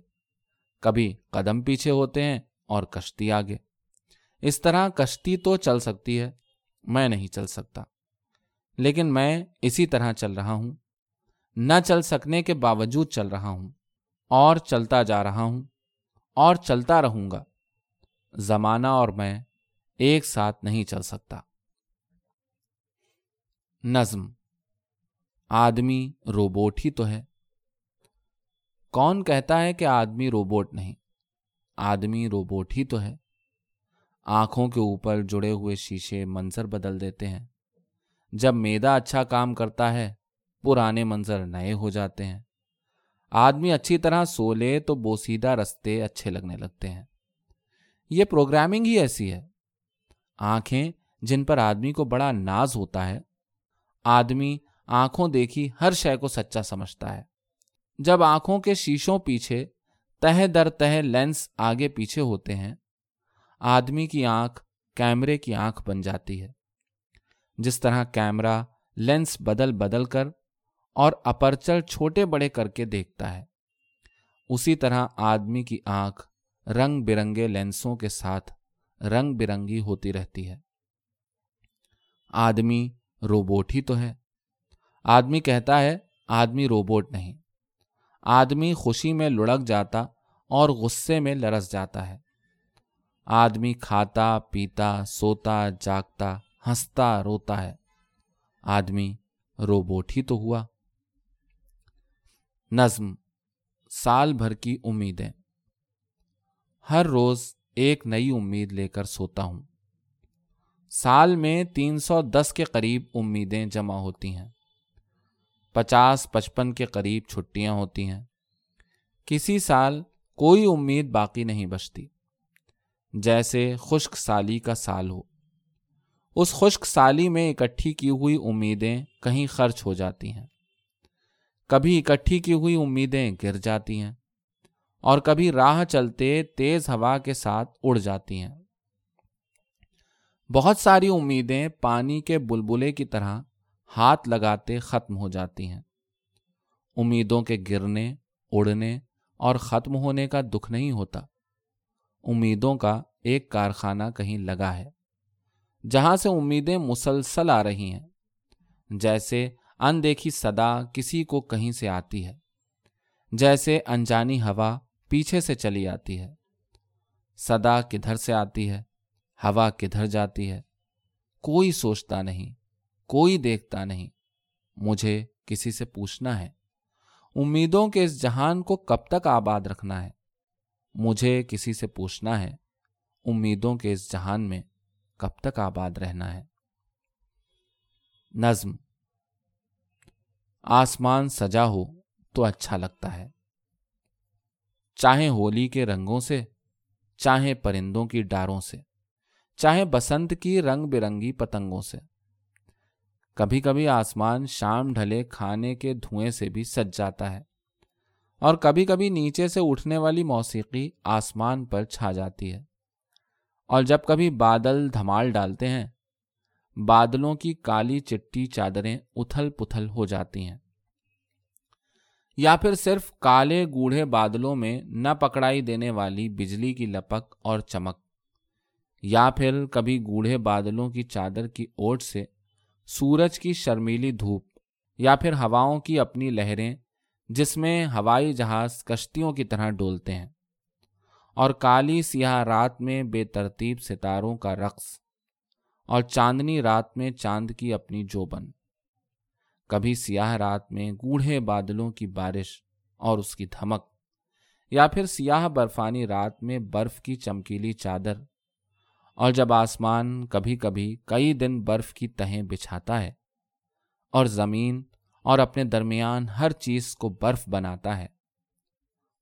[0.82, 3.58] کبھی قدم پیچھے ہوتے ہیں اور کشتی آگے۔
[4.42, 6.32] اس طرح کشتی تو چل سکتی ہے،
[6.84, 7.84] میں نہیں چل سکتا۔
[8.78, 10.72] لیکن میں اسی طرح چل رہا ہوں۔
[11.56, 13.70] نہ چل سکنے کے باوجود چل رہا ہوں۔
[14.28, 15.64] اور چلتا جا رہا ہوں
[16.34, 17.44] اور چلتا رہوں گا۔
[18.34, 19.40] زمانہ اور میں
[19.98, 21.40] ایک ساتھ نہیں چل سکتا۔
[23.84, 24.28] نظم۔
[25.50, 27.24] آدمی روبوٹ ہی تو ہے۔
[28.92, 30.96] کون کہتا ہے کہ آدمی روبوٹ نہیں؟
[31.78, 33.18] آدمی روبوٹ ہی تو ہے۔
[34.26, 37.46] آنکھوں کے اوپر جڑے ہوئے شیشے منظر بدل دیتے ہیں۔
[38.32, 40.14] جب میدا اچھا کام کرتا ہے،
[40.62, 42.40] پرانے منظر نئے ہو جاتے ہیں۔
[43.32, 47.04] آدمی اچھی طرح سو لے تو بوسیدہ رستے اچھے لگنے لگتے ہیں۔
[48.10, 49.55] یہ پروگرامنگ ہی ایسی ہے۔
[50.38, 53.20] آنکھیں جن پر آدمی کو بڑا ناز ہوتا ہے۔
[54.04, 57.24] آدمی آنکھوں دیکھی ہر شے کو سچا سمجھتا ہے۔
[58.00, 59.66] جب آنکھوں کے شیشوں پیچھے
[60.22, 62.76] تہ در تہ لینس آگے پیچھے ہوتے ہیں،
[63.60, 64.62] آدمی کی آنکھ
[64.96, 66.52] کیمرے کی آنکھ بن جاتی ہے۔
[67.58, 68.64] جس طرح کیمرہ
[68.98, 70.28] لینس بدل بدل کر
[70.96, 73.44] اور اپرچر چھوٹے بڑے کر کے دیکھتا ہے،
[74.50, 76.28] اسی طرح آدمی کی آنکھ
[76.70, 78.52] رنگ برنگے لینسوں کے ساتھ
[79.06, 80.58] رنگ برنگی ہوتی رہتی ہے۔
[82.30, 82.90] آدمی
[83.22, 84.14] روبوٹ ہی تو ہے۔
[85.04, 87.34] آدمی کہتا ہے آدمی روبوٹ نہیں۔
[88.22, 90.00] آدمی خوشی میں لڑک جاتا
[90.50, 92.18] اور غصے میں لرس جاتا ہے۔
[93.26, 96.38] آدمی کھاتا، پیتا، سوتا، جاگتا،
[96.68, 97.76] ہنستا، روتا ہے۔
[98.64, 99.16] آدمی
[99.60, 100.66] روبوٹ ہی تو ہوا۔
[102.72, 103.14] نظم،
[103.90, 105.32] سال بھر کی امیدیں۔
[106.90, 109.62] ہر روز ایک نئی امید لے کر سوتا ہوں۔
[110.90, 114.50] سال میں تین سو دس کے قریب امیدیں جمع ہوتی ہیں۔
[115.74, 118.24] پچاس پچپن کے قریب چھٹیاں ہوتی ہیں۔
[119.26, 120.04] کسی سال
[120.36, 122.08] کوئی امید باقی نہیں بچتی۔
[123.14, 125.22] جیسے خشک سالی کا سال ہو۔
[126.36, 130.48] اس خشک سالی میں اکٹھی کی ہوئی امیدیں کہیں خرچ ہو جاتی ہیں۔
[131.68, 134.12] کبھی اکٹھی کی ہوئی امیدیں گر جاتی ہیں۔
[135.06, 138.56] اور کبھی راہ چلتے تیز ہوا کے ساتھ اڑ جاتی ہیں۔
[140.54, 143.42] بہت ساری امیدیں پانی کے بلبلے کی طرح
[143.98, 145.82] ہاتھ لگاتے ختم ہو جاتی ہیں۔
[146.98, 148.16] امیدوں کے گرنے،
[148.52, 149.00] اڑنے
[149.38, 151.20] اور ختم ہونے کا دکھ نہیں ہوتا۔
[152.24, 154.90] امیدوں کا ایک کارخانہ کہیں لگا ہے،
[155.90, 158.08] جہاں سے امیدیں مسلسل آ رہی ہیں۔
[158.90, 162.38] جیسے اندیکھی صدا کسی کو کہیں سے آتی ہے۔
[163.32, 166.36] جیسے انجانی ہوا پیچھے سے چلی آتی ہے۔
[167.38, 168.84] صدا کدھر سے آتی ہے،
[169.44, 170.62] ہوا کدھر جاتی ہے۔
[171.42, 172.54] کوئی سوچتا نہیں،
[173.06, 174.10] کوئی دیکھتا نہیں،
[174.76, 176.50] مجھے کسی سے پوچھنا ہے۔
[177.36, 180.10] امیدوں کے اس جہان کو کب تک آباد رکھنا ہے؟
[180.94, 182.56] مجھے کسی سے پوچھنا ہے،
[183.26, 184.62] امیدوں کے اس جہان میں
[185.18, 186.46] کب تک آباد رہنا ہے؟
[188.34, 188.76] نظم
[190.64, 191.84] آسمان سجا ہو
[192.34, 193.35] تو اچھا لگتا ہے۔
[194.96, 196.44] چاہے ہولی کے رنگوں سے،
[197.18, 198.78] چاہے پرندوں کی ڈاروں سے،
[199.56, 201.98] چاہے بسنت کی رنگ برنگی پتنگوں سے۔
[203.36, 207.42] کبھی کبھی آسمان شام ڈھلے کھانے کے دھوئیں سے بھی سج جاتا ہے
[208.40, 212.64] اور کبھی کبھی نیچے سے اٹھنے والی موسیقی آسمان پر چھا جاتی ہے۔
[213.68, 215.88] اور جب کبھی بادل دھمال ڈالتے ہیں،
[216.88, 220.58] بادلوں کی کالی چٹی چادریں اتھل پتھل ہو جاتی ہیں۔
[222.38, 227.60] یا پھر صرف کالے گوڑھے بادلوں میں نہ پکڑائی دینے والی بجلی کی لپک اور
[227.60, 227.98] چمک،
[229.04, 232.24] یا پھر کبھی گوڑھے بادلوں کی چادر کی اوٹ سے
[232.90, 234.44] سورج کی شرمیلی دھوپ،
[235.00, 236.76] یا پھر ہواؤں کی اپنی لہریں
[237.30, 240.28] جس میں ہوائی جہاز کشتیوں کی طرح ڈولتے ہیں،
[241.38, 244.94] اور کالی سیاہ رات میں بے ترتیب ستاروں کا رقص
[245.90, 248.46] اور چاندنی رات میں چاند کی اپنی جوبن۔
[249.68, 252.64] کبھی سیاہ رات میں گوڑھے بادلوں کی بارش
[252.98, 253.86] اور اس کی دھمک،
[254.72, 258.14] یا پھر سیاہ برفانی رات میں برف کی چمکیلی چادر۔
[259.16, 263.12] اور جب آسمان کبھی کبھی کئی دن برف کی تہیں بچھاتا ہے
[264.12, 264.84] اور زمین
[265.26, 268.08] اور اپنے درمیان ہر چیز کو برف بناتا ہے،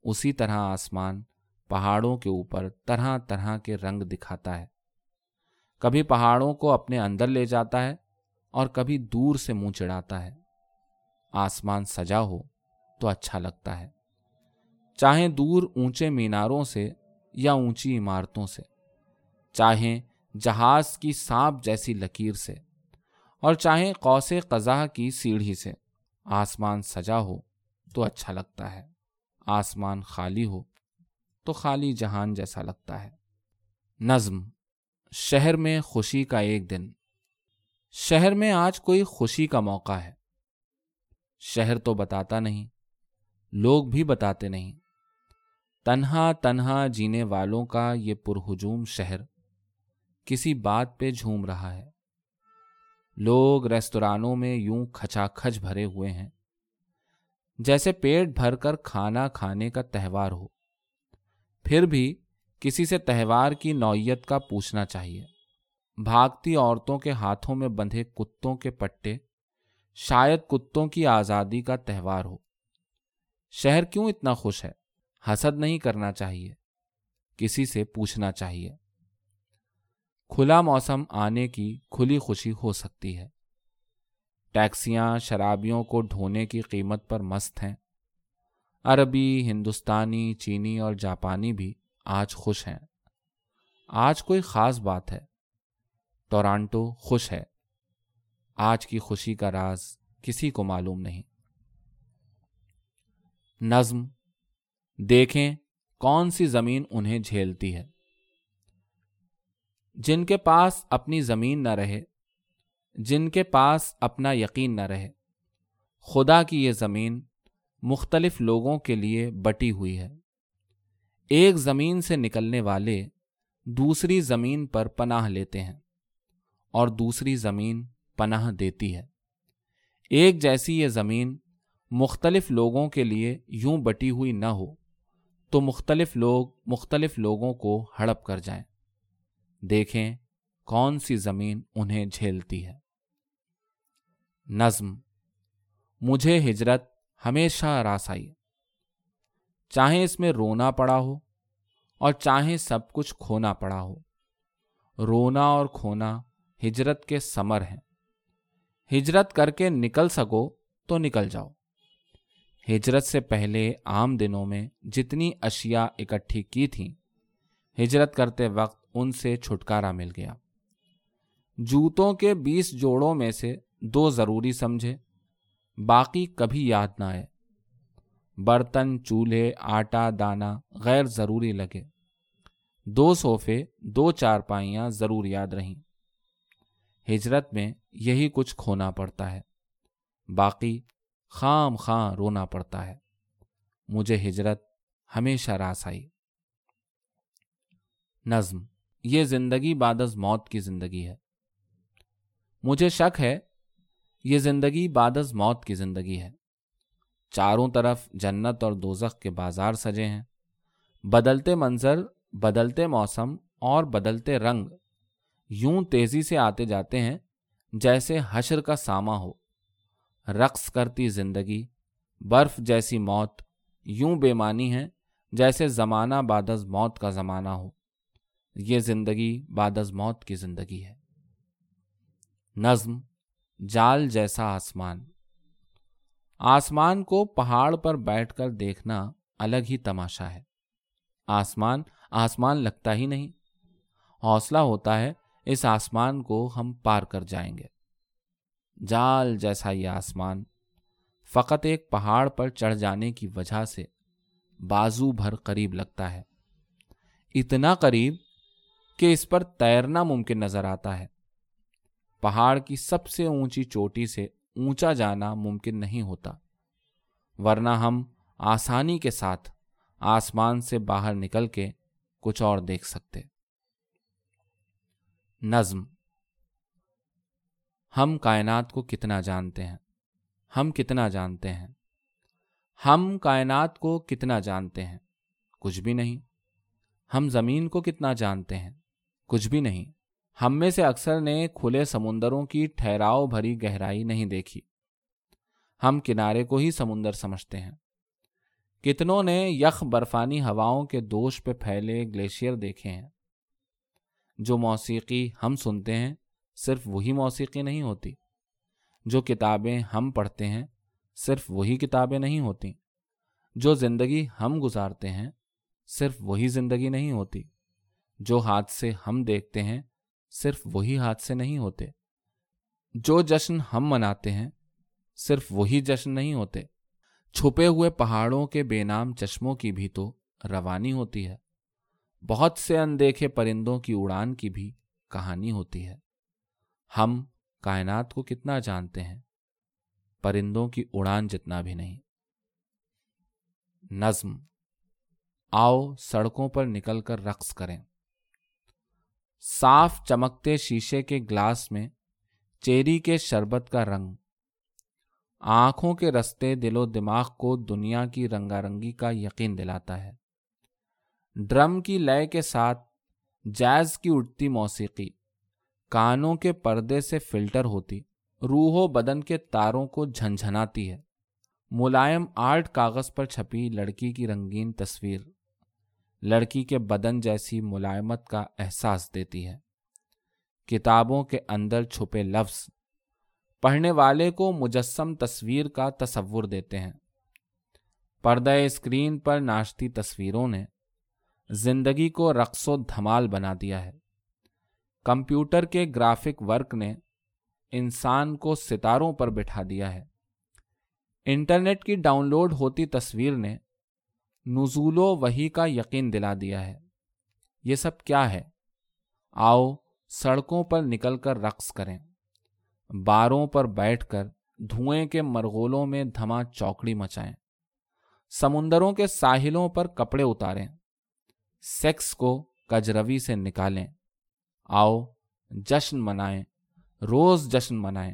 [0.03, 1.21] اسی طرح آسمان
[1.69, 4.65] پہاڑوں کے اوپر طرح طرح کے رنگ دکھاتا ہے۔
[5.81, 7.95] کبھی پہاڑوں کو اپنے اندر لے جاتا ہے
[8.53, 10.29] اور کبھی دور سے منہ چڑھاتا ہے۔
[11.31, 12.41] آسمان سجا ہو
[12.99, 13.89] تو اچھا لگتا ہے۔
[14.97, 16.91] چاہے دور اونچے میناروں سے
[17.33, 18.61] یا اونچی عمارتوں سے۔
[19.53, 19.99] چاہیں
[20.39, 22.55] جہاز کی سانپ جیسی لکیر سے۔
[23.41, 25.71] اور چاہے قوس قزح کی سیڑھی سے۔
[26.23, 27.37] آسمان سجا ہو
[27.95, 28.87] تو اچھا لگتا ہے۔
[29.45, 30.63] آسمان خالی ہو
[31.43, 33.09] تو خالی جہان جیسا لگتا ہے۔
[33.99, 34.43] نظم،
[35.11, 36.91] شہر میں خوشی کا ایک دن۔
[37.95, 40.11] شہر میں آج کوئی خوشی کا موقع ہے۔
[41.39, 42.67] شہر تو بتاتا نہیں،
[43.51, 44.79] لوگ بھی بتاتے نہیں۔
[45.85, 49.21] تنہا تنہا جینے والوں کا یہ پرہجوم شہر
[50.25, 51.91] کسی بات پہ جھوم رہا ہے۔
[53.17, 56.29] لوگ ریستورانوں میں یوں کھچا کھچ بھرے ہوئے ہیں،
[57.59, 60.47] جیسے پیٹ بھر کر کھانا کھانے کا تہوار ہو۔
[61.63, 62.15] پھر بھی
[62.59, 65.32] کسی سے تہوار کی نوعیت کا پوچھنا چاہیے۔
[65.97, 69.17] بھاگتی عورتوں کے ہاتھوں میں بندھے کتوں کے پٹے،
[69.95, 72.37] شاید کتوں کی آزادی کا تہوار ہو۔
[73.51, 74.71] شہر کیوں اتنا خوش ہے؟
[75.27, 76.53] حسد نہیں کرنا چاہیے،
[77.37, 78.75] کسی سے پوچھنا چاہیے۔
[80.29, 83.29] کھلا موسم آنے کی کھلی خوشی ہو سکتی ہے۔
[84.51, 87.75] ٹیکسیاں شرابیوں کو ڈھونے کی قیمت پر مست ہیں۔
[88.83, 91.73] عربی، ہندوستانی، چینی اور جاپانی بھی
[92.05, 92.79] آج خوش ہیں۔
[93.87, 95.32] آج کوئی خاص بات ہے۔
[96.33, 97.43] ٹورانٹو خوش ہے۔
[98.55, 101.21] آج کی خوشی کا راز کسی کو معلوم نہیں۔
[103.61, 104.07] نظم،
[104.97, 105.55] دیکھیں
[105.99, 107.87] کون سی زمین انہیں جھیلتی ہے۔
[109.95, 112.03] جن کے پاس اپنی زمین نہ رہے،
[112.95, 115.11] جن کے پاس اپنا یقین نہ رہے،
[116.01, 117.21] خدا کی یہ زمین
[117.81, 120.09] مختلف لوگوں کے لیے بٹی ہوئی ہے۔
[121.29, 123.07] ایک زمین سے نکلنے والے
[123.65, 125.82] دوسری زمین پر پناہ لیتے ہیں۔
[126.73, 129.07] اور دوسری زمین پناہ دیتی ہے۔
[130.09, 131.37] ایک جیسی یہ زمین
[131.91, 134.75] مختلف لوگوں کے لیے یوں بٹی ہوئی نہ ہو،
[135.49, 138.63] تو مختلف لوگ مختلف لوگوں کو ہڑپ کر جائیں۔
[139.61, 140.15] دیکھیں
[140.65, 142.79] کون سی زمین انہیں جھیلتی ہے۔
[144.47, 144.95] نظم
[146.01, 146.83] مجھے ہجرت
[147.25, 148.33] ہمیشہ راس آئی
[149.69, 151.15] چاہے اس میں رونا پڑا ہو
[151.97, 153.95] اور چاہے سب کچھ کھونا پڑا ہو۔
[154.97, 156.21] رونا اور کھونا
[156.67, 157.77] ہجرت کے سمر ہیں۔
[158.97, 160.53] ہجرت کر کے نکل سکو
[160.87, 161.49] تو نکل جاؤ۔
[162.69, 166.89] ہجرت سے پہلے عام دنوں میں جتنی اشیاء اکٹھی کی تھیں،
[167.81, 170.33] ہجرت کرتے وقت ان سے چھٹکارا مل گیا۔
[171.57, 174.95] جوتوں کے بیس جوڑوں میں سے دو ضروری سمجھے،
[175.85, 177.25] باقی کبھی یاد نہ آئے۔
[178.37, 181.83] برتن، چولہے، آٹا، دانا غیر ضروری لگے۔
[182.85, 185.82] دو صوفے، دو چار پائیاں ضرور یاد رہیں۔
[187.09, 189.41] ہجرت میں یہی کچھ کھونا پڑتا ہے۔
[190.35, 190.81] باقی
[191.29, 192.97] خام خاں رونا پڑتا ہے۔
[193.87, 194.63] مجھے ہجرت
[195.15, 196.09] ہمیشہ راس آئی۔
[198.25, 198.65] نظم،
[199.03, 201.15] یہ زندگی بعد از موت کی زندگی ہے۔
[202.63, 203.39] مجھے شک ہے،
[204.23, 206.31] یہ زندگی بعد از موت کی زندگی ہے۔
[207.31, 210.21] چاروں طرف جنت اور دوزخ کے بازار سجے ہیں۔
[211.03, 214.67] بدلتے منظر، بدلتے موسم اور بدلتے رنگ
[215.49, 217.17] یوں تیزی سے آتے جاتے ہیں
[217.73, 219.33] جیسے حشر کا ساما ہو۔
[220.27, 221.67] رقص کرتی زندگی،
[222.21, 223.41] برف جیسی موت،
[223.85, 224.89] یوں بے معنی ہے
[225.31, 227.69] جیسے زمانہ بعد از موت کا زمانہ ہو۔
[228.55, 230.95] یہ زندگی بعد از موت کی زندگی ہے۔
[232.55, 232.99] نظم،
[233.67, 235.05] جال جیسا آسمان۔
[236.39, 240.43] آسمان کو پہاڑ پر بیٹھ کر دیکھنا الگ ہی تماشا ہے۔
[241.27, 243.27] آسمان آسمان لگتا ہی نہیں۔
[244.23, 245.13] حوصلہ ہوتا ہے
[245.45, 247.65] اس آسمان کو ہم پار کر جائیں گے۔
[248.87, 250.43] جال جیسا یہ آسمان
[251.33, 253.83] فقط ایک پہاڑ پر چڑھ جانے کی وجہ سے
[254.67, 256.21] بازو بھر قریب لگتا ہے۔
[257.35, 258.13] اتنا قریب
[258.97, 261.07] کہ اس پر تیرنا ممکن نظر آتا ہے۔
[262.21, 264.23] پہاڑ کی سب سے اونچی چوٹی سے
[264.55, 266.31] اونچا جانا ممکن نہیں ہوتا۔
[267.37, 268.03] ورنہ ہم
[268.37, 269.51] آسانی کے ساتھ
[269.99, 271.71] آسمان سے باہر نکل کے
[272.21, 273.32] کچھ اور دیکھ سکتے۔
[275.43, 275.83] نظم۔
[277.97, 279.77] ہم کائنات کو کتنا جانتے ہیں۔
[280.57, 281.67] ہم کتنا جانتے ہیں۔
[282.85, 284.97] ہم کائنات کو کتنا جانتے ہیں۔
[285.59, 286.17] کچھ بھی نہیں۔
[287.13, 288.71] ہم زمین کو کتنا جانتے ہیں۔
[289.27, 289.85] کچھ بھی نہیں۔
[290.41, 294.61] ہم میں سے اکثر نے کھلے سمندروں کی ٹھہراؤ بھری گہرائی نہیں دیکھی۔
[295.83, 297.71] ہم کنارے کو ہی سمندر سمجھتے ہیں۔
[298.83, 303.09] کتنوں نے یخ برفانی ہواؤں کے دوش پہ پھیلے گلیشیئر دیکھے ہیں۔
[304.37, 306.15] جو موسیقی ہم سنتے ہیں
[306.55, 308.13] صرف وہی موسیقی نہیں ہوتی۔
[309.05, 310.65] جو کتابیں ہم پڑھتے ہیں
[311.15, 312.73] صرف وہی کتابیں نہیں ہوتی۔
[313.55, 315.31] جو زندگی ہم گزارتے ہیں
[315.87, 317.43] صرف وہی زندگی نہیں ہوتی۔
[318.19, 319.81] جو حادثے ہم دیکھتے ہیں
[320.31, 321.85] صرف وہی حادثے نہیں ہوتے۔
[322.93, 324.49] جو جشن ہم مناتے ہیں
[325.15, 326.61] صرف وہی جشن نہیں ہوتے۔
[327.33, 330.13] چھپے ہوئے پہاڑوں کے بے نام چشموں کی بھی تو
[330.49, 331.42] روانی ہوتی ہے۔
[332.27, 334.71] بہت سے اندیکھے پرندوں کی اڑان کی بھی
[335.11, 335.95] کہانی ہوتی ہے۔
[336.97, 337.25] ہم
[337.61, 339.21] کائنات کو کتنا جانتے ہیں،
[340.21, 341.99] پرندوں کی اڑان جتنا بھی نہیں۔
[343.91, 344.37] نظم،
[345.51, 347.83] آؤ سڑکوں پر نکل کر رقص کریں۔
[349.41, 351.89] صاف چمکتے شیشے کے گلاس میں
[352.61, 354.15] چیری کے شربت کا رنگ۔
[355.39, 360.22] آنکھوں کے رستے دل و دماغ کو دنیا کی رنگا رنگی کا یقین دلاتا ہے۔
[361.35, 362.79] ڈرم کی لیے کے ساتھ
[363.45, 365.09] جیز کی اٹھتی موسیقی،
[365.89, 367.99] کانوں کے پردے سے فلٹر ہوتی،
[368.41, 371.01] روح و بدن کے تاروں کو جھنجھناتی ہے۔
[371.71, 375.21] ملائم آرٹ کاغذ پر چھپی لڑکی کی رنگین تصویر،
[376.21, 379.57] لڑکی کے بدن جیسی ملائمت کا احساس دیتی ہے۔
[380.67, 382.67] کتابوں کے اندر چھپے لفظ
[383.61, 386.93] پڑھنے والے کو مجسم تصویر کا تصور دیتے ہیں۔
[388.21, 390.65] پردہ اسکرین پر ناشتی تصویروں نے
[391.49, 393.91] زندگی کو رقص و دھمال بنا دیا ہے۔
[395.05, 396.95] کمپیوٹر کے گرافک ورک نے
[397.71, 400.05] انسان کو ستاروں پر بٹھا دیا ہے۔
[401.25, 403.57] انٹرنیٹ کی ڈاؤن لوڈ ہوتی تصویر نے
[404.45, 406.79] نزول و وہی کا یقین دلا دیا ہے۔
[407.63, 408.41] یہ سب کیا ہے؟
[409.31, 409.75] آؤ
[410.09, 411.99] سڑکوں پر نکل کر رقص کریں۔
[413.05, 414.27] باروں پر بیٹھ کر
[414.57, 417.33] دھوئیں کے مرغولوں میں دھما چوکڑی مچائیں۔
[418.29, 420.67] سمندروں کے ساحلوں پر کپڑے اتاریں۔
[421.65, 423.87] سیکس کو کجروی سے نکالیں۔
[424.65, 425.05] آؤ،
[425.49, 426.43] جشن منائیں۔
[427.01, 428.13] روز جشن منائیں۔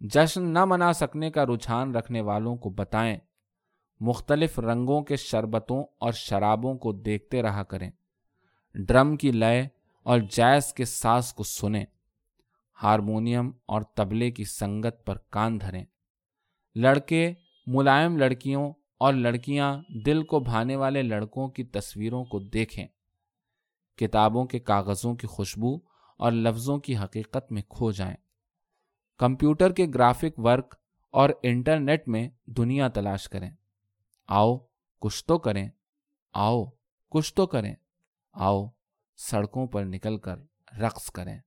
[0.00, 3.18] جشن نہ منا سکنے کا رجحان رکھنے والوں کو بتائیں۔
[4.00, 7.90] مختلف رنگوں کے شربتوں اور شرابوں کو دیکھتے رہا کریں۔
[8.74, 9.68] ڈرم کی لیے
[10.02, 11.84] اور جیز کے ساز کو سنیں۔
[12.82, 15.84] ہارمونیم اور تبلے کی سنگت پر کان دھریں۔
[16.74, 17.32] لڑکے،
[17.66, 22.86] ملائم لڑکیوں اور لڑکیاں دل کو بھانے والے لڑکوں کی تصویروں کو دیکھیں۔
[23.96, 25.76] کتابوں کے کاغذوں کی خوشبو
[26.18, 28.16] اور لفظوں کی حقیقت میں کھو جائیں۔
[29.18, 30.74] کمپیوٹر کے گرافک ورک
[31.10, 33.50] اور انٹرنیٹ میں دنیا تلاش کریں۔
[34.28, 34.58] آؤ،
[35.00, 35.68] کچھ تو کریں۔
[36.32, 36.64] آؤ،
[37.10, 37.74] کچھ تو کریں۔
[38.32, 38.66] آؤ،
[39.16, 40.38] سڑکوں پر نکل کر
[40.80, 41.38] رقص کریں۔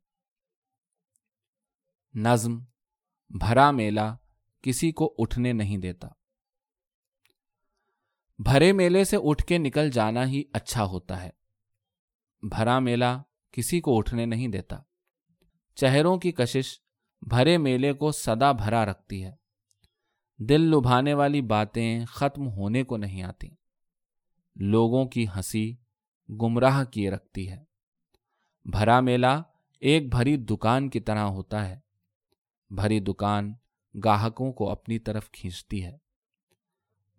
[2.13, 2.59] نظم،
[3.29, 4.15] بھرا میلہ
[4.61, 6.07] کسی کو اٹھنے نہیں دیتا۔
[8.37, 11.29] بھرے میلے سے اٹھ کے نکل جانا ہی اچھا ہوتا ہے۔
[12.41, 13.21] بھرا میلہ
[13.51, 14.79] کسی کو اٹھنے نہیں دیتا۔
[15.75, 16.79] چہروں کی کشش
[17.21, 19.31] بھرے میلے کو سدا بھرا رکھتی ہے۔
[20.37, 23.49] دل لبھانے والی باتیں ختم ہونے کو نہیں آتی۔
[24.55, 25.75] لوگوں کی ہنسی
[26.29, 27.63] گمراہ کیے رکھتی ہے۔
[28.65, 29.41] بھرا میلہ
[29.79, 31.79] ایک بھری دکان کی طرح ہوتا ہے۔
[32.69, 33.53] بھری دکان
[34.03, 36.02] گاہکوں کو اپنی طرف کھینچتی ہے۔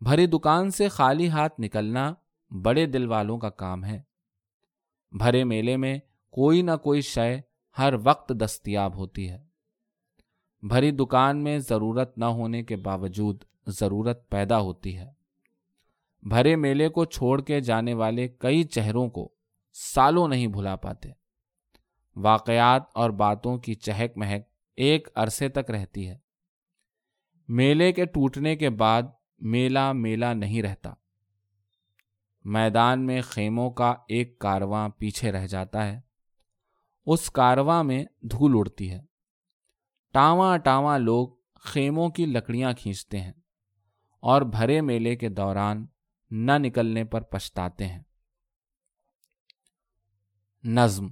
[0.00, 2.14] بھری دکان سے خالی ہاتھ نکلنا
[2.50, 4.02] بڑے دل والوں کا کام ہے۔
[5.12, 5.98] بھرے میلے میں
[6.30, 7.40] کوئی نہ کوئی شے
[7.78, 9.38] ہر وقت دستیاب ہوتی ہے۔
[10.62, 15.10] بھری دکان میں ضرورت نہ ہونے کے باوجود ضرورت پیدا ہوتی ہے۔
[16.22, 19.28] بھرے میلے کو چھوڑ کے جانے والے کئی چہروں کو
[19.72, 21.08] سالوں نہیں بھلا پاتے۔
[22.16, 24.42] واقعات اور باتوں کی چہک مہک
[24.76, 26.18] ایک عرصے تک رہتی ہے۔
[27.48, 29.02] میلے کے ٹوٹنے کے بعد
[29.44, 30.90] میلہ میلہ نہیں رہتا۔
[32.44, 36.00] میدان میں خیموں کا ایک کارواں پیچھے رہ جاتا ہے۔
[37.06, 39.00] اس کارواں میں دھول اڑتی ہے۔
[40.12, 43.32] ٹاواں ٹاواں لوگ خیموں کی لکڑیاں کھینچتے ہیں
[44.20, 45.86] اور بھرے میلے کے دوران
[46.30, 48.02] نہ نکلنے پر پچھتاتے ہیں۔
[50.64, 51.08] نظم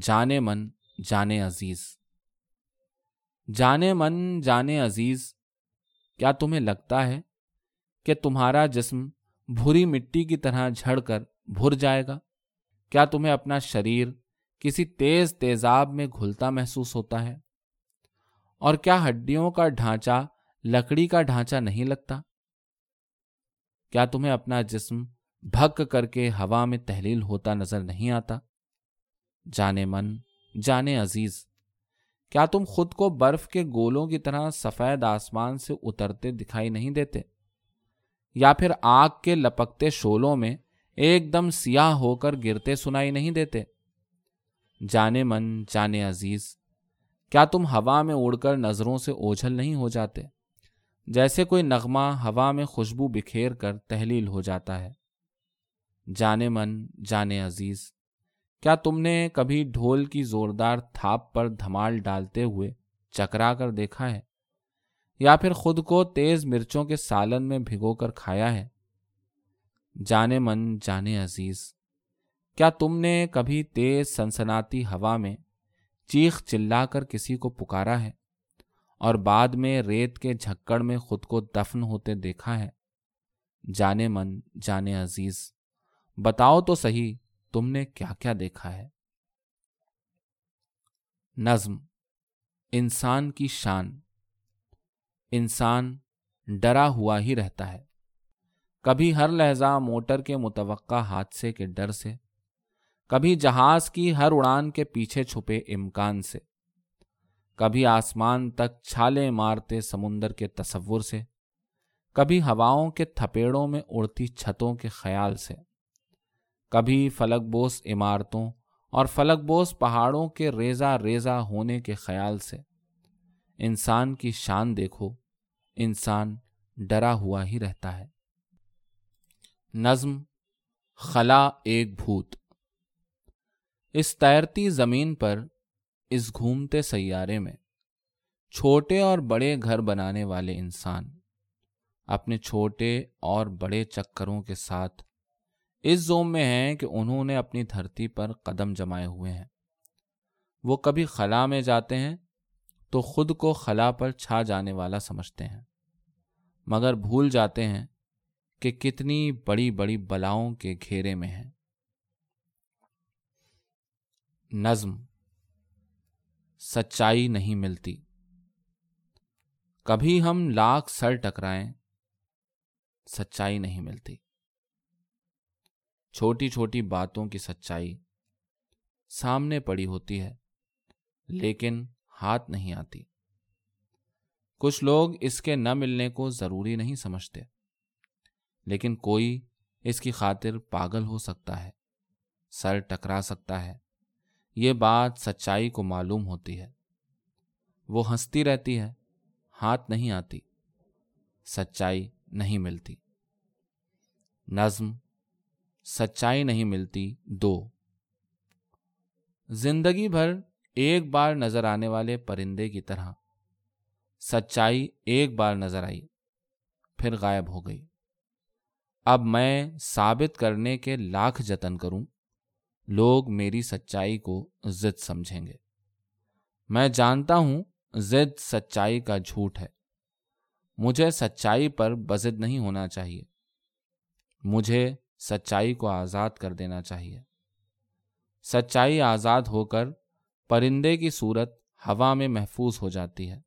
[0.00, 0.68] جانے من،
[1.04, 1.98] جانے عزیز۔
[3.54, 5.34] جانے من، جانے عزیز
[6.18, 7.20] کیا تمہیں لگتا ہے
[8.04, 9.08] کہ تمہارا جسم
[9.48, 12.18] بھری مٹی کی طرح جھڑ کر بھر جائے گا؟
[12.90, 14.08] کیا تمہیں اپنا شریر
[14.58, 17.36] کسی تیز تیزاب میں گھلتا محسوس ہوتا ہے؟
[18.58, 20.26] اور کیا ہڈیوں کا ڈھانچہ
[20.64, 22.20] لکڑی کا ڈھانچہ نہیں لگتا؟
[23.90, 25.04] کیا تمہیں اپنا جسم
[25.42, 28.38] بھک کر کے ہوا میں تحلیل ہوتا نظر نہیں آتا؟
[29.52, 30.16] جانے من،
[30.62, 31.51] جانے عزیز۔
[32.32, 36.90] کیا تم خود کو برف کے گولوں کی طرح سفید آسمان سے اترتے دکھائی نہیں
[36.90, 37.20] دیتے؟
[38.34, 40.56] یا پھر آگ کے لپکتے شولوں میں
[40.96, 43.62] ایک دم سیاہ ہو کر گرتے سنائی نہیں دیتے؟
[44.88, 46.56] جانے من، جانے عزیز،
[47.30, 50.22] کیا تم ہوا میں اڑ کر نظروں سے اوجھل نہیں ہو جاتے؟
[51.06, 54.92] جیسے کوئی نغمہ ہوا میں خوشبو بکھیر کر تحلیل ہو جاتا ہے۔
[56.16, 57.92] جانے من، جانے عزیز
[58.62, 62.70] کیا تم نے کبھی ڈھول کی زوردار تھاپ پر دھمال ڈالتے ہوئے
[63.10, 64.20] چکرا کر دیکھا ہے؟
[65.20, 68.68] یا پھر خود کو تیز مرچوں کے سالن میں بھگو کر کھایا ہے؟
[70.06, 71.74] جانے من، جانے عزیز،
[72.56, 75.36] کیا تم نے کبھی تیز سنسناتی ہوا میں
[76.10, 78.10] چیخ چلا کر کسی کو پکارا ہے
[78.98, 82.68] اور بعد میں ریت کے جھکڑ میں خود کو دفن ہوتے دیکھا ہے؟
[83.74, 85.52] جانے من، جانے عزیز،
[86.16, 87.14] بتاؤ تو صحیح
[87.52, 88.88] تم نے کیا کیا دیکھا ہے؟
[91.36, 91.76] نظم،
[92.72, 94.00] انسان کی شان۔
[95.30, 95.98] انسان
[96.46, 97.84] ڈرا ہوا ہی رہتا ہے۔
[98.82, 102.14] کبھی ہر لہجہ موٹر کے متوقع حادثے کے ڈر سے،
[103.08, 106.38] کبھی جہاز کی ہر اڑان کے پیچھے چھپے امکان سے،
[107.54, 111.20] کبھی آسمان تک چھالے مارتے سمندر کے تصور سے،
[112.12, 115.71] کبھی ہواؤں کے تھپیڑوں میں اڑتی چھتوں کے خیال سے۔
[116.72, 118.52] کبھی فلک بوس عمارتوں
[118.90, 122.56] اور فلک بوس پہاڑوں کے ریزا ریزا ہونے کے خیال سے۔
[123.58, 125.14] انسان کی شان دیکھو،
[125.76, 126.36] انسان
[126.76, 128.06] ڈرا ہوا ہی رہتا ہے۔
[129.74, 130.22] نظم،
[130.94, 132.36] خلا ایک بھوت۔
[133.92, 135.46] اس تیرتی زمین پر،
[136.10, 137.54] اس گھومتے سیارے میں۔
[138.50, 141.18] چھوٹے اور بڑے گھر بنانے والے انسان۔
[142.06, 145.02] اپنے چھوٹے اور بڑے چکروں کے ساتھ
[145.82, 149.44] اس زوم میں ہیں کہ انہوں نے اپنی دھرتی پر قدم جمائے ہوئے ہیں۔
[150.62, 152.16] وہ کبھی خلا میں جاتے ہیں
[152.90, 155.60] تو خود کو خلا پر چھا جانے والا سمجھتے ہیں۔
[156.66, 157.86] مگر بھول جاتے ہیں
[158.60, 161.50] کہ کتنی بڑی بڑی بلاؤں کے گھیرے میں ہیں۔
[164.52, 165.04] نظم
[166.58, 168.02] سچائی نہیں ملتی۔
[169.82, 171.72] کبھی ہم لاکھ سر ٹکرائیں،
[173.06, 174.16] سچائی نہیں ملتی۔
[176.12, 177.96] چھوٹی چھوٹی باتوں کی سچائی
[179.08, 180.34] سامنے پڑی ہوتی ہے،
[181.28, 181.86] لیکن
[182.22, 183.02] ہاتھ نہیں آتی۔
[184.60, 187.40] کچھ لوگ اس کے نہ ملنے کو ضروری نہیں سمجھتے،
[188.66, 189.40] لیکن کوئی
[189.84, 191.70] اس کی خاطر پاگل ہو سکتا ہے،
[192.50, 193.78] سر ٹکرا سکتا ہے۔
[194.56, 196.70] یہ بات سچائی کو معلوم ہوتی ہے۔
[197.88, 198.92] وہ ہنستی رہتی ہے،
[199.62, 200.40] ہاتھ نہیں آتی،
[201.46, 202.94] سچائی نہیں ملتی۔
[204.48, 204.92] نظم
[205.84, 207.68] سچائی نہیں ملتی، دو۔
[209.48, 210.34] زندگی بھر
[210.74, 213.12] ایک بار نظر آنے والے پرندے کی طرح
[214.20, 216.06] سچائی ایک بار نظر آئی،
[216.98, 217.86] پھر غائب ہو گئی۔
[219.04, 222.04] اب میں ثابت کرنے کے لاکھ جتن کروں،
[222.88, 225.54] لوگ میری سچائی کو ضد سمجھیں گے۔
[226.68, 227.64] میں جانتا ہوں
[227.94, 229.66] زد سچائی کا جھوٹ ہے۔
[230.78, 233.22] مجھے سچائی پر بزد نہیں ہونا چاہیے۔
[234.42, 234.94] مجھے
[235.28, 237.22] سچائی کو آزاد کر دینا چاہیے۔
[238.42, 239.88] سچائی آزاد ہو کر
[240.48, 243.40] پرندے کی صورت ہوا میں محفوظ ہو جاتی ہے۔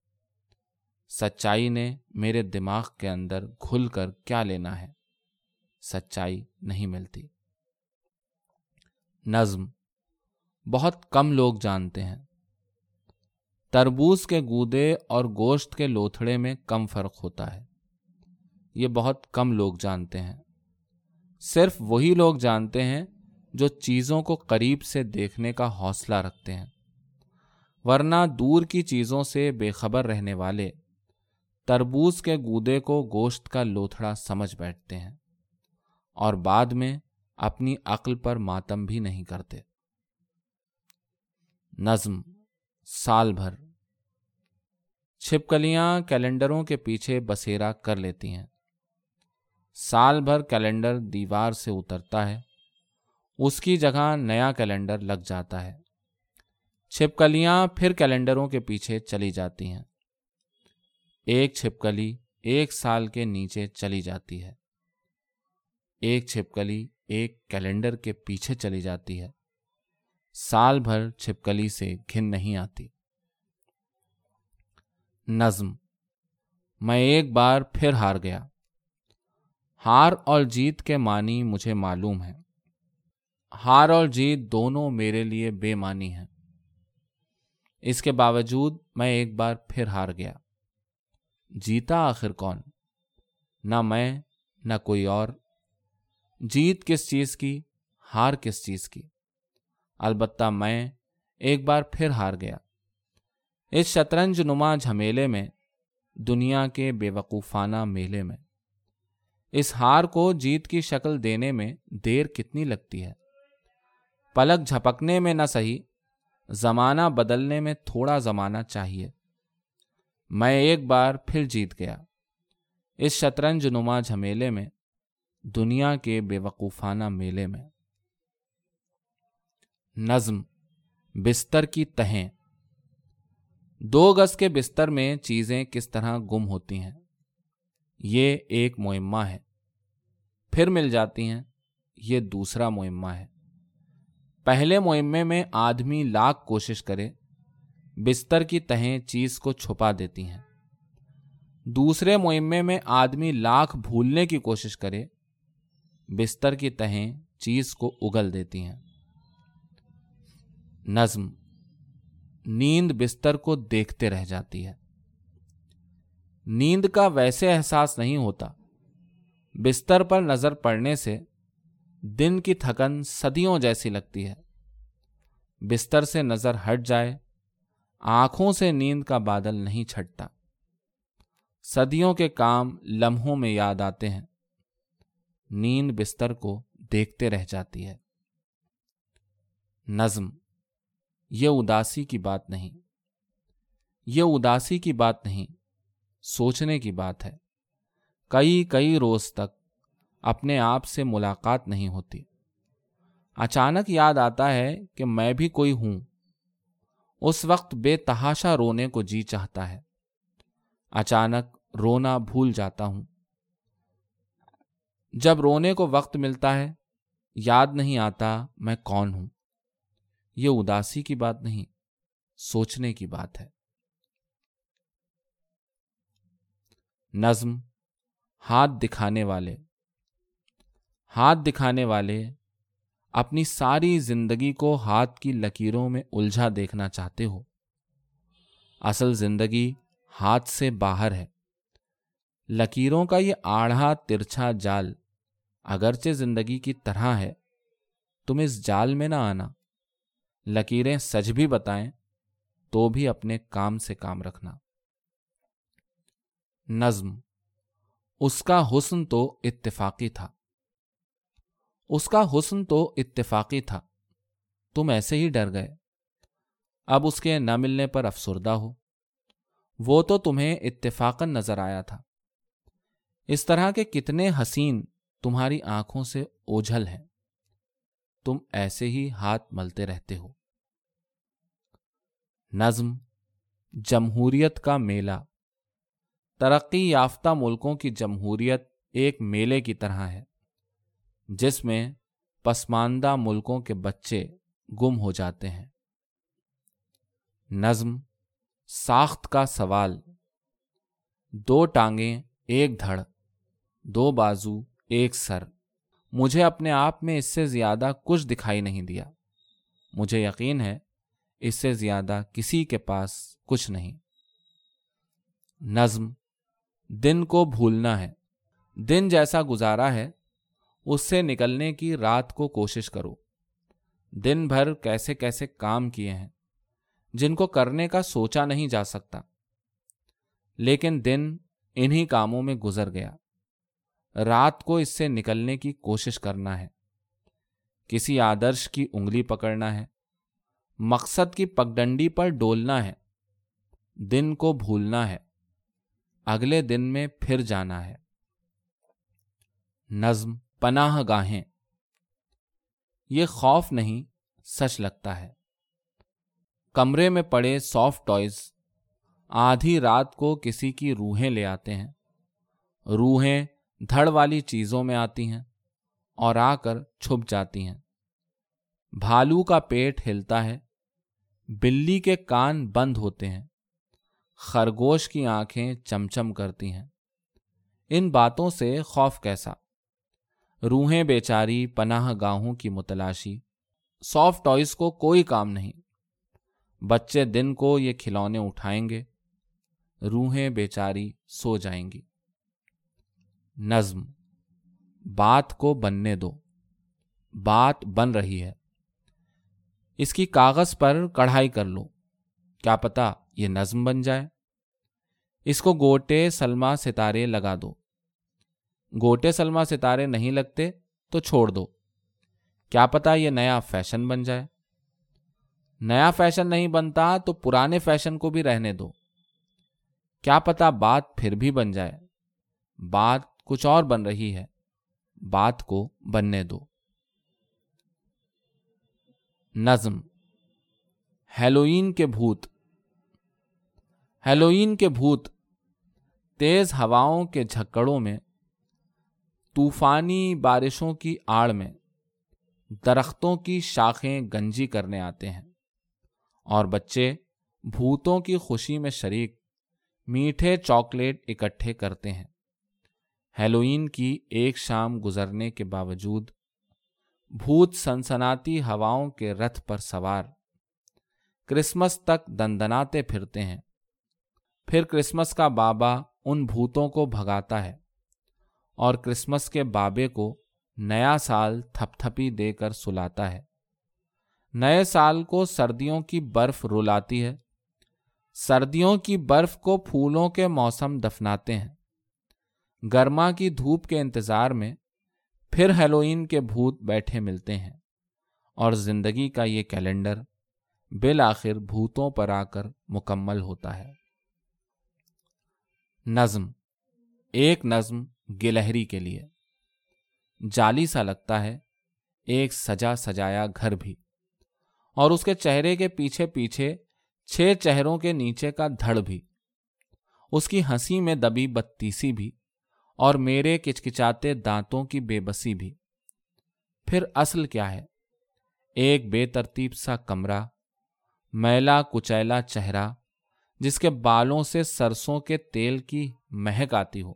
[1.10, 4.92] سچائی نے میرے دماغ کے اندر کھل کر کیا لینا ہے؟
[5.82, 7.28] سچائی نہیں ملتی۔
[9.26, 9.66] نظم۔
[10.72, 12.26] بہت کم لوگ جانتے ہیں۔
[13.70, 17.66] تربوز کے گودے اور گوشت کے لوتھڑے میں کم فرق ہوتا ہے۔
[18.76, 20.45] یہ بہت کم لوگ جانتے ہیں۔
[21.40, 23.06] صرف وہی لوگ جانتے ہیں
[23.54, 26.66] جو چیزوں کو قریب سے دیکھنے کا حوصلہ رکھتے ہیں۔
[27.84, 30.72] ورنہ دور کی چیزوں سے بے خبر رہنے والے
[31.66, 35.12] تربوز کے گودے کو گوشت کا لوتھڑا سمجھ بیٹھتے ہیں
[36.14, 36.98] اور بعد میں
[37.38, 39.58] اپنی عقل پر ماتم بھی نہیں کرتے۔
[41.78, 42.22] نظم،
[42.86, 43.56] سال بھر۔
[45.20, 48.46] چھپکلیاں کیلنڈروں کے پیچھے بسیرا کر لیتی ہیں۔
[49.76, 52.42] سال بھر کیلنڈر دیوار سے اترتا ہے۔
[53.38, 55.74] اس کی جگہ نیا کیلنڈر لگ جاتا ہے۔
[56.90, 59.84] چھپکلیاں پھر کیلنڈروں کے پیچھے چلی جاتی ہیں۔
[61.26, 64.54] ایک چھپکلی ایک سال کے نیچے چلی جاتی ہے۔
[66.02, 69.32] ایک چھپکلی ایک کیلنڈر کے پیچھے چلی جاتی ہے۔
[70.34, 72.88] سال بھر چھپکلی سے گھن نہیں آتی۔
[75.28, 75.74] نظم
[76.82, 78.48] میں ایک بار پھر ہار گیا۔
[79.86, 82.42] ہار اور جیت کے معنی مجھے معلوم ہے
[83.66, 86.26] ہار اور جیت دونوں میرے لیے بے معنی ہیں۔
[87.82, 90.34] اس کے باوجود میں ایک بار پھر ہار گیا۔
[91.50, 92.62] جیتا آخر کون؟
[93.64, 94.22] نہ میں،
[94.64, 95.28] نہ کوئی اور۔
[96.40, 97.62] جیت کس چیز کی؟
[98.14, 99.02] ہار کس چیز کی؟
[100.00, 100.90] البتہ میں
[101.38, 102.58] ایک بار پھر ہار گیا۔
[103.72, 105.48] اس شطرنج نما جھمیلے میں،
[106.14, 108.38] دنیا کے بے وقوفانہ میلے میں۔
[109.56, 113.14] اس ہار کو جیت کی شکل دینے میں دیر کتنی لگتی ہے؟
[114.36, 115.80] پلک جھپکنے میں نہ صحیح،
[116.50, 119.10] زمانہ بدلنے میں تھوڑا زمانہ چاہیے۔
[120.30, 121.98] میں ایک بار پھر جیت گیا۔
[122.98, 124.66] اس شطرنج نما جھمیلے میں،
[125.44, 127.70] دنیا کے بے وقوفانہ میلے میں۔
[129.98, 130.42] نظم،
[131.16, 132.30] بستر کی تہیں۔
[133.80, 136.92] دو گز کے بستر میں چیزیں کس طرح گم ہوتی ہیں؟
[138.00, 139.45] یہ ایک معمہ ہے۔
[140.56, 141.42] پھر مل جاتی ہیں،
[141.98, 143.26] یہ دوسرا معمہ ہے۔
[144.44, 147.12] پہلے معمے میں آدمی لاکھ کوشش کرے،
[147.98, 150.42] بستر کی تہیں چیز کو چھپا دیتی ہیں۔
[151.64, 155.06] دوسرے معمے میں آدمی لاکھ بھولنے کی کوشش کرے،
[156.08, 158.76] بستر کی تہیں چیز کو اگل دیتی ہیں۔
[160.86, 161.30] نظم،
[162.46, 164.74] نیند بستر کو دیکھتے رہ جاتی ہے۔
[166.46, 168.48] نیند کا ویسے احساس نہیں ہوتا۔
[169.64, 171.20] بستر پر نظر پڑنے سے
[172.02, 174.34] دن کی تھکن صدیوں جیسی لگتی ہے۔
[175.62, 177.18] بستر سے نظر ہٹ جائے،
[178.00, 180.28] آنکھوں سے نیند کا بادل نہیں چھٹتا۔
[181.64, 184.22] صدیوں کے کام لمحوں میں یاد آتے ہیں۔
[185.50, 187.98] نیند بستر کو دیکھتے رہ جاتی ہے۔
[189.88, 190.30] نظم،
[191.30, 192.70] یہ اداسی کی بات نہیں۔
[194.06, 195.46] یہ اداسی کی بات نہیں،
[196.22, 197.45] سوچنے کی بات ہے۔
[198.28, 199.60] کئی کئی روز تک
[200.22, 202.24] اپنے آپ سے ملاقات نہیں ہوتی۔
[203.36, 206.00] اچانک یاد آتا ہے کہ میں بھی کوئی ہوں۔
[207.22, 209.82] اس وقت بے تحاشا رونے کو جی چاہتا ہے۔
[210.92, 213.04] اچانک رونا بھول جاتا ہوں۔
[215.14, 216.74] جب رونے کو وقت ملتا ہے،
[217.36, 219.28] یاد نہیں آتا میں کون ہوں۔
[220.36, 221.66] یہ اداسی کی بات نہیں،
[222.38, 223.50] سوچنے کی بات ہے۔
[227.14, 227.58] نظم
[228.50, 229.58] ہاتھ دکھانے والے،
[231.16, 232.26] ہاتھ دکھانے والے
[233.14, 237.44] اپنی ساری زندگی کو ہاتھ کی لکیروں میں الجھا دیکھنا چاہتے ہو۔
[238.82, 239.74] اصل زندگی
[240.22, 241.26] ہاتھ سے باہر ہے۔
[242.50, 244.94] لکیروں کا یہ آڑھا ترچھا جال
[245.64, 247.34] اگرچہ زندگی کی طرح ہے،
[248.28, 249.48] تم اس جال میں نہ آنا۔
[250.48, 251.92] لکیریں سچ بھی بتائیں
[252.70, 254.58] تو بھی اپنے کام سے کام رکھنا۔
[256.68, 257.20] نظم
[258.20, 260.28] اس کا حسن تو اتفاقی تھا۔
[261.90, 263.82] اس کا حسن تو اتفاقی تھا۔
[264.76, 265.76] تم ایسے ہی ڈر گئے۔
[266.88, 268.74] اب اس کے نہ ملنے پر افسردہ ہو۔
[269.80, 272.02] وہ تو تمہیں اتفاقن نظر آیا تھا۔
[273.28, 274.86] اس طرح کے کتنے حسین
[275.24, 277.04] تمہاری آنکھوں سے اوجھل ہیں۔
[278.26, 280.34] تم ایسے ہی ہاتھ ملتے رہتے ہو۔
[282.52, 282.94] نظم،
[283.74, 285.35] جمہوریت کا میلہ۔
[286.40, 290.24] ترقی یافتہ ملکوں کی جمہوریت ایک میلے کی طرح ہے،
[291.28, 291.92] جس میں
[292.44, 294.28] پسماندہ ملکوں کے بچے
[294.82, 295.66] گم ہو جاتے ہیں۔
[297.52, 297.98] نظم
[298.68, 300.02] ساخت کا سوال۔
[301.32, 303.00] دو ٹانگیں ایک دھڑ،
[303.84, 305.44] دو بازو ایک سر۔
[306.12, 309.12] مجھے اپنے آپ میں اس سے زیادہ کچھ دکھائی نہیں دیا۔
[309.94, 310.80] مجھے یقین ہے
[311.40, 313.98] اس سے زیادہ کسی کے پاس کچھ نہیں۔
[315.62, 316.14] نظم
[316.88, 318.14] دن کو بھولنا ہے۔
[318.76, 320.12] دن جیسا گزارا ہے،
[320.86, 323.16] اس سے نکلنے کی رات کو کوشش کرو۔
[324.12, 326.28] دن بھر کیسے کیسے کام کیے ہیں،
[327.14, 329.22] جن کو کرنے کا سوچا نہیں جا سکتا۔
[330.58, 331.38] لیکن دن
[331.76, 333.16] انہی کاموں میں گزر گیا۔
[334.16, 336.68] رات کو اس سے نکلنے کی کوشش کرنا ہے۔
[337.88, 339.86] کسی آدرش کی انگلی پکڑنا ہے۔
[340.80, 342.94] مقصد کی پگڈنڈی پر ڈولنا ہے۔
[343.96, 345.25] دن کو بھولنا ہے۔
[346.26, 347.96] اگلے دن میں پھر جانا ہے۔
[349.90, 351.44] نظم پناہ گاہیں۔
[353.10, 354.04] یہ خوف نہیں،
[354.44, 355.34] سچ لگتا ہے۔
[356.74, 358.54] کمرے میں پڑے سافٹ ٹوائز
[359.28, 361.88] آدھی رات کو کسی کی روحیں لے آتے ہیں۔
[362.86, 363.46] روحیں
[363.80, 365.44] دھڑ والی چیزوں میں آتی ہیں
[366.16, 367.76] اور آ کر چھپ جاتی ہیں۔
[368.92, 370.60] بھالو کا پیٹ ہلتا ہے،
[371.48, 373.46] بلی کے کان بند ہوتے ہیں۔
[374.36, 376.86] خرگوش کی آنکھیں چمچم کرتی ہیں۔
[377.90, 379.54] ان باتوں سے خوف کیسا؟
[380.64, 383.40] روحیں بیچاری پناہ گاہوں کی متلاشی۔
[384.02, 385.72] سافٹ ٹوائز کو کوئی کام نہیں۔
[386.84, 389.04] بچے دن کو یہ کھلونے اٹھائیں گے۔
[390.02, 392.02] روحیں بیچاری سو جائیں گی۔
[393.58, 394.06] نظم
[395.06, 396.40] بات کو بننے دو۔
[397.34, 398.52] بات بن رہی ہے۔
[399.98, 401.88] اس کی کاغذ پر کڑھائی کر لو۔
[402.64, 404.28] کیا پتا؟ یہ نظم بن جائے۔
[405.46, 407.74] اس کو گوٹے سلما ستارے لگا دو۔
[409.02, 410.72] گوٹے سلما ستارے نہیں لگتے
[411.10, 411.66] تو چھوڑ دو۔
[412.70, 414.46] کیا پتا یہ نیا فیشن بن جائے۔
[415.82, 418.92] نیا فیشن نہیں بنتا تو پرانے فیشن کو بھی رہنے دو۔
[420.22, 422.00] کیا پتا بات پھر بھی بن جائے۔
[422.78, 424.46] بات کچھ اور بن رہی ہے۔
[425.30, 426.60] بات کو بننے دو۔
[429.56, 430.02] نظم۔
[431.40, 432.55] ہیلوئین کے بھوت۔
[434.26, 435.28] ہیلوئین کے بھوت،
[436.38, 438.18] تیز ہواؤں کے جھکڑوں میں،
[439.56, 441.74] طوفانی بارشوں کی آڑ میں
[442.70, 445.42] درختوں کی شاخیں گنجی کرنے آتے ہیں۔
[446.44, 447.14] اور بچے
[447.64, 449.40] بھوتوں کی خوشی میں شریک
[450.08, 452.26] میٹھے چاکلیٹ اکٹھے کرتے ہیں۔
[453.40, 456.32] ہیلوئین کی ایک شام گزرنے کے باوجود
[457.30, 460.24] بھوت سنسناتی ہواؤں کے رتھ پر سوار
[461.48, 463.58] کرسمس تک دندناتے پھرتے ہیں۔
[464.68, 465.96] پھر کرسمس کا بابا
[466.26, 467.78] ان بھوتوں کو بھگاتا ہے
[468.76, 470.42] اور کرسمس کے بابے کو
[470.78, 473.42] نیا سال تھپ تھپی دے کر سلاتا ہے۔
[474.54, 477.38] نئے سال کو سردیوں کی برف رلاتی ہے۔
[478.34, 481.70] سردیوں کی برف کو پھولوں کے موسم دفناتے ہیں۔
[482.94, 484.76] گرما کی دھوپ کے انتظار میں
[485.52, 487.74] پھر ہیلوئین کے بھوت بیٹھے ملتے ہیں
[488.56, 490.22] اور زندگی کا یہ کیلنڈر
[490.92, 494.05] بالآخر بھوتوں پر آ کر مکمل ہوتا ہے۔
[496.08, 496.52] نظم،
[497.34, 498.06] ایک نظم
[498.44, 499.22] گلہری کے لیے۔
[500.52, 501.60] جالی سا لگتا ہے،
[502.24, 503.96] ایک سجا سجایا گھر بھی۔
[504.96, 506.76] اور اس کے چہرے کے پیچھے پیچھے
[507.26, 509.22] چھ چہروں کے نیچے کا دھڑ بھی۔
[510.32, 512.32] اس کی ہنسی میں دبی بتیسی بھی،
[512.98, 515.76] اور میرے کچکچاتے دانتوں کی بے بسی بھی۔
[516.88, 517.86] پھر اصل کیا ہے؟
[518.76, 520.42] ایک بے ترتیب سا کمرہ،
[521.34, 522.90] میلا کچیلا چہرہ۔
[523.60, 527.14] جس کے بالوں سے سرسوں کے تیل کی مہک آتی ہو،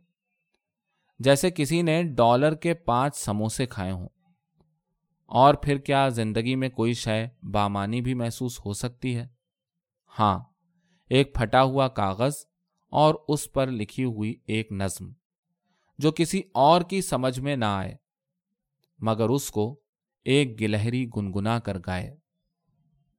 [1.18, 4.08] جیسے کسی نے ڈالر کے پانچ سموسے کھائے ہوں۔
[5.26, 9.26] اور پھر کیا زندگی میں کوئی شے بامانی بھی محسوس ہو سکتی ہے؟
[10.18, 10.38] ہاں
[11.08, 12.32] ایک پھٹا ہوا کاغذ
[12.92, 15.12] اور اس پر لکھی ہوئی ایک نظم،
[15.98, 17.94] جو کسی اور کی سمجھ میں نہ آئے،
[18.98, 19.80] مگر اس کو
[20.24, 22.19] ایک گلہری گنگنا کر گائے۔